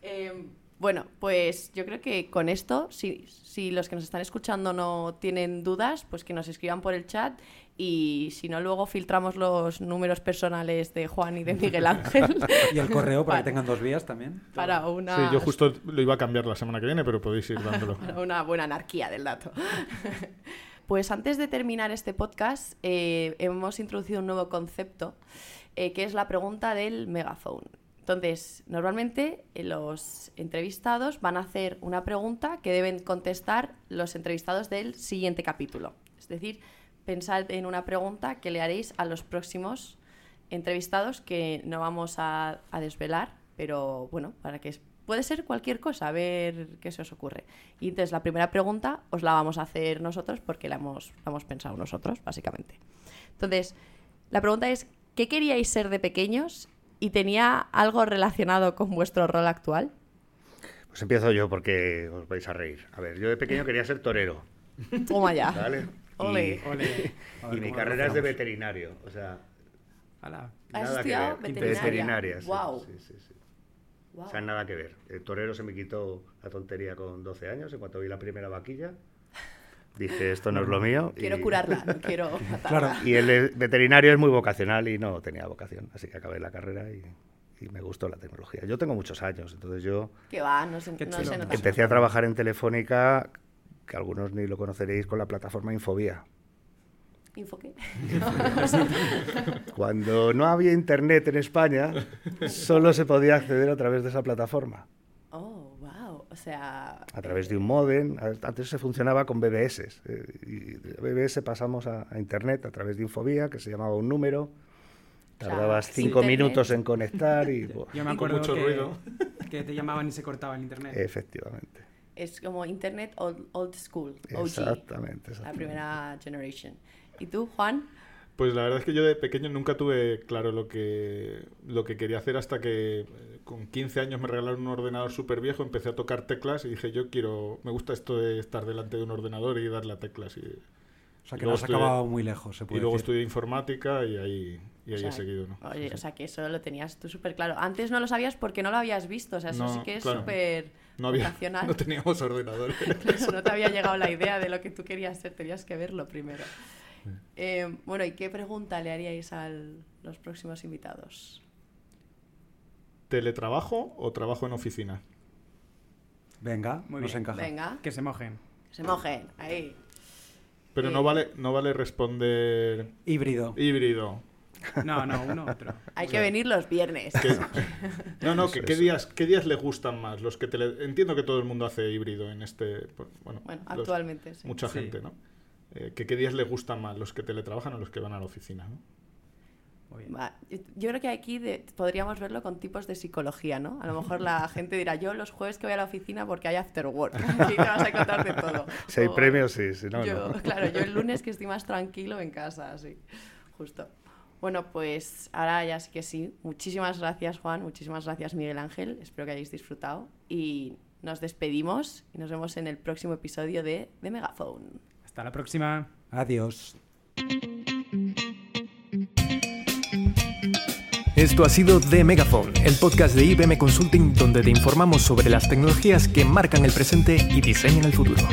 Eh, 0.00 0.32
bueno, 0.78 1.06
pues 1.20 1.70
yo 1.74 1.84
creo 1.84 2.00
que 2.00 2.28
con 2.28 2.48
esto, 2.48 2.88
si, 2.90 3.26
si 3.28 3.70
los 3.70 3.88
que 3.88 3.94
nos 3.94 4.02
están 4.02 4.20
escuchando 4.20 4.72
no 4.72 5.14
tienen 5.20 5.62
dudas, 5.62 6.04
pues 6.10 6.24
que 6.24 6.32
nos 6.32 6.48
escriban 6.48 6.80
por 6.80 6.94
el 6.94 7.06
chat 7.06 7.38
y 7.76 8.28
si 8.32 8.48
no, 8.48 8.60
luego 8.60 8.86
filtramos 8.86 9.36
los 9.36 9.80
números 9.80 10.20
personales 10.20 10.92
de 10.94 11.06
Juan 11.06 11.38
y 11.38 11.44
de 11.44 11.54
Miguel 11.54 11.86
Ángel 11.86 12.36
Y 12.72 12.78
el 12.78 12.90
correo 12.90 13.24
para 13.24 13.38
que 13.38 13.44
tengan 13.44 13.66
dos 13.66 13.80
vías 13.80 14.04
también. 14.04 14.42
para 14.54 14.86
una, 14.88 15.16
Sí, 15.16 15.22
yo 15.32 15.40
justo 15.40 15.72
lo 15.84 16.02
iba 16.02 16.14
a 16.14 16.18
cambiar 16.18 16.46
la 16.46 16.54
semana 16.54 16.80
que 16.80 16.86
viene, 16.86 17.04
pero 17.04 17.20
podéis 17.20 17.48
ir 17.50 17.62
dándolo. 17.62 17.96
para 17.96 18.18
una 18.20 18.42
buena 18.42 18.64
anarquía 18.64 19.08
del 19.10 19.24
dato. 19.24 19.52
Pues 20.86 21.10
antes 21.10 21.38
de 21.38 21.48
terminar 21.48 21.90
este 21.90 22.12
podcast, 22.12 22.74
eh, 22.82 23.34
hemos 23.38 23.80
introducido 23.80 24.18
un 24.18 24.26
nuevo 24.26 24.50
concepto, 24.50 25.14
eh, 25.74 25.92
que 25.94 26.04
es 26.04 26.12
la 26.12 26.28
pregunta 26.28 26.74
del 26.74 27.06
megaphone. 27.06 27.64
Entonces, 28.00 28.64
normalmente 28.66 29.44
eh, 29.54 29.62
los 29.62 30.32
entrevistados 30.36 31.20
van 31.20 31.36
a 31.36 31.40
hacer 31.40 31.78
una 31.80 32.04
pregunta 32.04 32.58
que 32.62 32.72
deben 32.72 32.98
contestar 32.98 33.74
los 33.88 34.16
entrevistados 34.16 34.68
del 34.68 34.94
siguiente 34.96 35.42
capítulo. 35.44 35.94
Es 36.18 36.28
decir, 36.28 36.60
pensad 37.04 37.50
en 37.50 37.66
una 37.66 37.84
pregunta 37.84 38.36
que 38.40 38.50
le 38.50 38.60
haréis 38.60 38.94
a 38.96 39.04
los 39.04 39.22
próximos 39.22 39.98
entrevistados 40.50 41.20
que 41.20 41.62
no 41.64 41.80
vamos 41.80 42.18
a, 42.18 42.60
a 42.70 42.80
desvelar, 42.80 43.34
pero 43.56 44.08
bueno, 44.10 44.32
para 44.42 44.58
que 44.58 44.78
puede 45.06 45.22
ser 45.22 45.44
cualquier 45.44 45.80
cosa, 45.80 46.08
a 46.08 46.12
ver 46.12 46.68
qué 46.80 46.92
se 46.92 47.02
os 47.02 47.12
ocurre. 47.12 47.44
Y 47.80 47.88
entonces 47.88 48.12
la 48.12 48.22
primera 48.22 48.50
pregunta 48.50 49.00
os 49.10 49.22
la 49.22 49.32
vamos 49.32 49.58
a 49.58 49.62
hacer 49.62 50.00
nosotros 50.00 50.40
porque 50.40 50.68
la 50.68 50.76
hemos, 50.76 51.12
la 51.24 51.30
hemos 51.30 51.44
pensado 51.44 51.76
nosotros, 51.76 52.22
básicamente. 52.24 52.78
Entonces, 53.32 53.74
la 54.30 54.40
pregunta 54.40 54.70
es, 54.70 54.86
¿qué 55.14 55.28
queríais 55.28 55.68
ser 55.68 55.88
de 55.88 55.98
pequeños 55.98 56.68
y 57.00 57.10
tenía 57.10 57.58
algo 57.58 58.04
relacionado 58.04 58.74
con 58.74 58.90
vuestro 58.90 59.26
rol 59.26 59.46
actual? 59.46 59.90
Pues 60.88 61.02
empiezo 61.02 61.32
yo 61.32 61.48
porque 61.48 62.08
os 62.10 62.28
vais 62.28 62.46
a 62.48 62.52
reír. 62.52 62.86
A 62.92 63.00
ver, 63.00 63.18
yo 63.18 63.28
de 63.28 63.36
pequeño 63.36 63.64
quería 63.64 63.84
ser 63.84 64.00
torero, 64.00 64.44
Toma 65.06 65.34
ya. 65.34 65.50
¿vale? 65.50 65.86
Ole. 66.18 66.60
Ole. 66.66 66.84
Y, 66.84 67.46
ver 67.46 67.52
y 67.58 67.60
mi 67.60 67.72
carrera 67.72 68.06
es 68.06 68.14
de 68.14 68.20
veterinario, 68.20 68.92
o 69.04 69.10
sea. 69.10 69.38
¿Has 70.20 70.30
nada 70.30 70.52
que 70.72 70.94
estudiado 70.98 71.36
ver. 71.38 71.42
veterinaria? 71.52 71.82
Veterinaria, 71.82 72.40
sí, 72.40 72.46
Guau. 72.46 72.80
sí, 72.80 72.92
sí, 72.98 73.14
sí. 73.26 73.34
Guau. 74.12 74.26
O 74.28 74.30
sea, 74.30 74.40
nada 74.40 74.64
que 74.66 74.74
ver. 74.76 74.94
El 75.08 75.22
torero 75.22 75.52
se 75.54 75.62
me 75.62 75.74
quitó 75.74 76.22
la 76.42 76.50
tontería 76.50 76.94
con 76.94 77.24
12 77.24 77.48
años, 77.50 77.72
en 77.72 77.78
cuanto 77.80 77.98
vi 77.98 78.08
la 78.08 78.18
primera 78.18 78.48
vaquilla. 78.48 78.92
Dije, 79.98 80.32
esto 80.32 80.52
no 80.52 80.62
es 80.62 80.68
lo 80.68 80.80
mío. 80.80 81.12
Quiero 81.16 81.36
y- 81.38 81.40
curarla, 81.40 81.82
no 81.84 81.94
quiero 82.00 82.30
matarla. 82.50 82.78
Claro. 82.92 82.94
Y 83.08 83.14
el 83.14 83.50
veterinario 83.56 84.12
es 84.12 84.18
muy 84.18 84.30
vocacional 84.30 84.86
y 84.88 84.98
no 84.98 85.20
tenía 85.20 85.46
vocación, 85.46 85.88
así 85.94 86.06
que 86.08 86.16
acabé 86.18 86.38
la 86.40 86.50
carrera 86.50 86.88
y, 86.90 87.02
y 87.60 87.68
me 87.70 87.80
gustó 87.80 88.08
la 88.08 88.16
tecnología. 88.16 88.64
Yo 88.64 88.78
tengo 88.78 88.94
muchos 88.94 89.22
años, 89.22 89.52
entonces 89.54 89.82
yo 89.82 90.10
Que 90.30 90.40
va, 90.40 90.64
no 90.66 90.80
se, 90.80 90.94
Qué 90.96 91.04
no 91.06 91.18
se 91.24 91.36
nota. 91.36 91.52
empecé 91.54 91.82
a 91.82 91.88
trabajar 91.88 92.24
en 92.24 92.34
Telefónica, 92.34 93.28
que 93.92 93.98
algunos 93.98 94.32
ni 94.32 94.46
lo 94.46 94.56
conoceréis, 94.56 95.06
con 95.06 95.18
la 95.18 95.26
plataforma 95.26 95.70
Infobía. 95.70 96.24
¿Info 97.36 97.58
qué? 97.58 97.74
Cuando 99.76 100.32
no 100.32 100.46
había 100.46 100.72
internet 100.72 101.28
en 101.28 101.36
España, 101.36 101.92
solo 102.48 102.94
se 102.94 103.04
podía 103.04 103.34
acceder 103.36 103.68
a 103.68 103.76
través 103.76 104.02
de 104.02 104.08
esa 104.08 104.22
plataforma, 104.22 104.86
Oh, 105.30 105.76
wow. 105.78 106.24
O 106.30 106.36
sea... 106.36 107.04
a 107.12 107.20
través 107.22 107.50
de 107.50 107.58
un 107.58 107.64
modem. 107.66 108.16
Antes 108.42 108.70
se 108.70 108.78
funcionaba 108.78 109.26
con 109.26 109.40
BBS. 109.40 109.80
eh, 110.06 110.24
y 110.46 110.58
de 110.78 110.94
BBS 110.98 111.42
pasamos 111.42 111.86
a, 111.86 112.06
a 112.10 112.18
internet 112.18 112.64
a 112.64 112.70
través 112.70 112.96
de 112.96 113.02
Infobía, 113.02 113.50
que 113.50 113.58
se 113.58 113.70
llamaba 113.70 113.94
un 113.94 114.08
número. 114.08 114.50
Tardabas 115.36 115.90
cinco 115.92 116.20
internet. 116.22 116.38
minutos 116.38 116.70
en 116.70 116.82
conectar 116.82 117.50
y... 117.50 117.68
Yo 117.92 118.04
me 118.04 118.10
acuerdo 118.10 118.38
mucho 118.38 118.54
que, 118.54 118.62
ruido. 118.64 118.96
que 119.50 119.62
te 119.64 119.74
llamaban 119.74 120.08
y 120.08 120.12
se 120.12 120.22
cortaba 120.22 120.56
el 120.56 120.62
internet. 120.62 120.94
efectivamente. 120.96 121.91
Es 122.14 122.40
como 122.40 122.64
Internet 122.66 123.12
old, 123.16 123.46
old 123.52 123.74
school, 123.74 124.14
OG, 124.32 124.48
Exactamente, 124.48 125.32
la 125.42 125.52
primera 125.52 126.18
generation. 126.22 126.74
¿Y 127.18 127.26
tú, 127.26 127.46
Juan? 127.56 127.88
Pues 128.36 128.54
la 128.54 128.62
verdad 128.62 128.78
es 128.78 128.84
que 128.84 128.94
yo 128.94 129.04
de 129.04 129.14
pequeño 129.14 129.50
nunca 129.50 129.76
tuve 129.76 130.20
claro 130.26 130.52
lo 130.52 130.66
que, 130.66 131.46
lo 131.66 131.84
que 131.84 131.96
quería 131.96 132.18
hacer 132.18 132.36
hasta 132.36 132.60
que 132.60 133.00
eh, 133.00 133.06
con 133.44 133.66
15 133.66 134.00
años 134.00 134.20
me 134.20 134.26
regalaron 134.26 134.62
un 134.62 134.68
ordenador 134.68 135.12
súper 135.12 135.40
viejo, 135.40 135.62
empecé 135.62 135.90
a 135.90 135.94
tocar 135.94 136.26
teclas 136.26 136.64
y 136.64 136.70
dije, 136.70 136.92
yo 136.92 137.10
quiero, 137.10 137.60
me 137.62 137.70
gusta 137.70 137.92
esto 137.92 138.16
de 138.18 138.38
estar 138.38 138.64
delante 138.64 138.96
de 138.96 139.02
un 139.04 139.10
ordenador 139.10 139.58
y 139.58 139.68
darle 139.68 139.92
a 139.92 140.00
teclas. 140.00 140.36
Y, 140.38 140.40
O 141.24 141.28
sea 141.28 141.38
y 141.38 141.40
que 141.40 141.46
luego 141.46 141.52
no 141.52 141.54
has 141.54 141.62
estudié- 141.64 141.76
acabado 141.76 142.06
muy 142.06 142.22
lejos, 142.22 142.56
se 142.56 142.64
y 142.64 142.66
puede 142.68 142.80
luego 142.80 142.96
decir. 142.96 143.00
estudié 143.00 143.22
informática 143.22 144.04
y 144.04 144.16
ahí, 144.16 144.60
y 144.86 144.94
ahí 144.94 144.94
O 144.94 144.98
sea, 144.98 145.08
he 145.10 145.12
seguido, 145.12 145.46
¿no? 145.46 145.58
Oye, 145.70 145.82
Sí, 145.82 145.88
sí. 145.90 145.94
o 145.94 145.98
sea 145.98 146.12
que 146.14 146.24
eso 146.24 146.48
lo 146.48 146.60
tenías 146.60 146.98
tú 146.98 147.08
súper 147.08 147.34
claro. 147.36 147.54
Antes 147.58 147.90
no 147.90 148.00
lo 148.00 148.08
sabías 148.08 148.36
porque 148.36 148.62
no 148.62 148.70
lo 148.70 148.78
habías 148.78 149.06
visto, 149.08 149.36
o 149.36 149.40
sea, 149.40 149.50
eso 149.50 149.64
No, 149.64 149.74
sí 149.74 149.80
que 149.80 149.96
es 149.96 150.02
claro. 150.02 150.20
súper 150.20 150.72
no, 150.98 151.08
había, 151.08 151.28
vocacional. 151.28 151.66
no 151.66 151.74
teníamos 151.74 152.20
ordenadores. 152.22 152.76
Claro, 153.02 153.32
no 153.32 153.42
te 153.42 153.50
había 153.50 153.68
llegado 153.68 153.96
la 153.96 154.10
idea 154.10 154.38
de 154.38 154.48
lo 154.48 154.60
que 154.60 154.70
tú 154.70 154.84
querías 154.84 155.18
ser, 155.18 155.34
tenías 155.34 155.64
que 155.64 155.76
verlo 155.76 156.06
primero. 156.08 156.44
Eh, 157.36 157.76
bueno, 157.84 158.04
¿y 158.04 158.12
qué 158.12 158.30
pregunta 158.30 158.80
le 158.80 158.92
haríais 158.92 159.32
a 159.32 159.48
los 159.48 160.18
próximos 160.18 160.62
invitados? 160.64 161.42
¿Teletrabajo 163.08 163.94
o 163.98 164.12
trabajo 164.12 164.46
en 164.46 164.52
oficina? 164.52 165.02
Venga, 166.40 166.82
Muy 166.88 167.00
nos 167.00 167.12
bien. 167.12 167.22
encaja. 167.22 167.40
Venga, 167.42 167.78
Que 167.82 167.90
se 167.92 168.02
mojen. 168.02 168.38
que 168.70 168.74
se 168.76 168.82
mojen, 168.82 169.28
ahí. 169.38 169.76
Pero 170.74 170.88
Eh. 170.88 170.92
no 170.92 171.02
vale, 171.02 171.30
no 171.36 171.52
vale 171.52 171.72
responder 171.72 172.90
Híbrido. 173.04 173.54
híbrido. 173.56 174.22
No, 174.84 175.04
no, 175.06 175.22
uno 175.22 175.44
otro. 175.46 175.74
Hay 175.94 176.08
que 176.08 176.20
venir 176.20 176.46
los 176.46 176.68
viernes. 176.68 177.14
No, 178.20 178.34
no, 178.34 178.50
que, 178.50 178.62
¿qué, 178.62 178.76
días, 178.76 179.06
¿qué 179.06 179.26
días 179.26 179.46
le 179.46 179.56
gustan 179.56 180.00
más? 180.00 180.20
Los 180.20 180.36
que 180.38 180.46
tele- 180.48 180.84
Entiendo 180.84 181.14
que 181.16 181.22
todo 181.24 181.38
el 181.38 181.44
mundo 181.44 181.66
hace 181.66 181.90
híbrido 181.90 182.30
en 182.30 182.42
este... 182.42 182.86
pues, 182.96 183.08
Bueno, 183.24 183.40
Bueno, 183.44 183.62
los- 183.70 183.78
actualmente 183.80 184.34
sí. 184.34 184.46
Mucha 184.46 184.68
Sí. 184.68 184.78
gente, 184.80 185.00
¿no? 185.00 185.12
Eh, 185.74 185.92
que 185.96 186.06
¿Qué 186.06 186.16
días 186.16 186.34
le 186.34 186.44
gustan 186.44 186.80
más? 186.80 186.98
¿Los 186.98 187.12
que 187.12 187.22
teletrabajan 187.22 187.72
o 187.74 187.78
los 187.78 187.90
que 187.90 187.98
van 188.00 188.12
a 188.12 188.18
la 188.20 188.26
oficina? 188.26 188.68
¿no? 188.68 188.78
Muy 189.90 190.04
bien. 190.04 190.14
Va, 190.14 190.34
Yo 190.76 190.88
creo 190.90 191.00
que 191.00 191.08
aquí 191.08 191.38
de- 191.38 191.64
podríamos 191.76 192.20
verlo 192.20 192.42
con 192.42 192.60
tipos 192.60 192.86
de 192.86 192.94
psicología, 192.94 193.58
¿no? 193.58 193.78
A 193.82 193.86
lo 193.86 194.00
mejor 194.00 194.20
la 194.20 194.46
gente 194.48 194.76
dirá, 194.76 194.94
yo 194.94 195.12
los 195.14 195.30
jueves 195.32 195.58
que 195.58 195.66
voy 195.66 195.74
a 195.74 195.76
la 195.78 195.84
oficina 195.84 196.24
porque 196.26 196.48
hay 196.48 196.56
after 196.56 196.86
work. 196.86 197.14
Aquí 197.16 197.56
te 197.56 197.62
vas 197.62 197.82
a 197.82 197.90
contar 197.92 198.24
de 198.24 198.32
todo. 198.40 198.66
Si 198.86 199.00
hay 199.00 199.08
O 199.08 199.14
premios, 199.14 199.52
sí, 199.52 199.74
si 199.74 199.88
no, 199.88 200.04
yo, 200.04 200.28
no. 200.28 200.34
Claro, 200.42 200.68
yo 200.68 200.80
el 200.80 200.94
lunes 200.94 201.22
que 201.22 201.30
estoy 201.30 201.46
más 201.48 201.66
tranquilo 201.66 202.20
en 202.20 202.30
casa, 202.30 202.78
sí. 202.78 202.96
Justo. 203.58 203.88
Bueno, 204.42 204.72
pues 204.72 205.30
ahora 205.32 205.64
ya 205.64 205.78
sí 205.78 205.92
que 205.92 206.02
sí. 206.02 206.34
Muchísimas 206.42 206.98
gracias, 206.98 207.38
Juan. 207.38 207.62
Muchísimas 207.62 208.06
gracias, 208.06 208.34
Miguel 208.34 208.58
Ángel. 208.58 208.98
Espero 209.00 209.24
que 209.24 209.30
hayáis 209.30 209.52
disfrutado. 209.52 210.08
Y 210.28 210.78
nos 211.00 211.20
despedimos 211.20 212.04
y 212.12 212.18
nos 212.18 212.28
vemos 212.28 212.56
en 212.56 212.66
el 212.66 212.76
próximo 212.76 213.14
episodio 213.14 213.62
de, 213.62 213.88
de 214.02 214.10
Megaphone. 214.10 214.80
Hasta 215.04 215.22
la 215.22 215.30
próxima. 215.30 215.88
Adiós. 216.10 216.76
Esto 221.14 221.44
ha 221.44 221.48
sido 221.48 221.78
The 221.78 222.02
Megaphone, 222.02 222.52
el 222.64 222.74
podcast 222.74 223.14
de 223.14 223.24
IBM 223.24 223.56
Consulting 223.58 224.12
donde 224.12 224.42
te 224.42 224.50
informamos 224.50 225.02
sobre 225.02 225.30
las 225.30 225.48
tecnologías 225.48 226.08
que 226.08 226.24
marcan 226.24 226.64
el 226.64 226.72
presente 226.72 227.16
y 227.30 227.40
diseñan 227.40 227.84
el 227.84 227.92
futuro. 227.92 228.26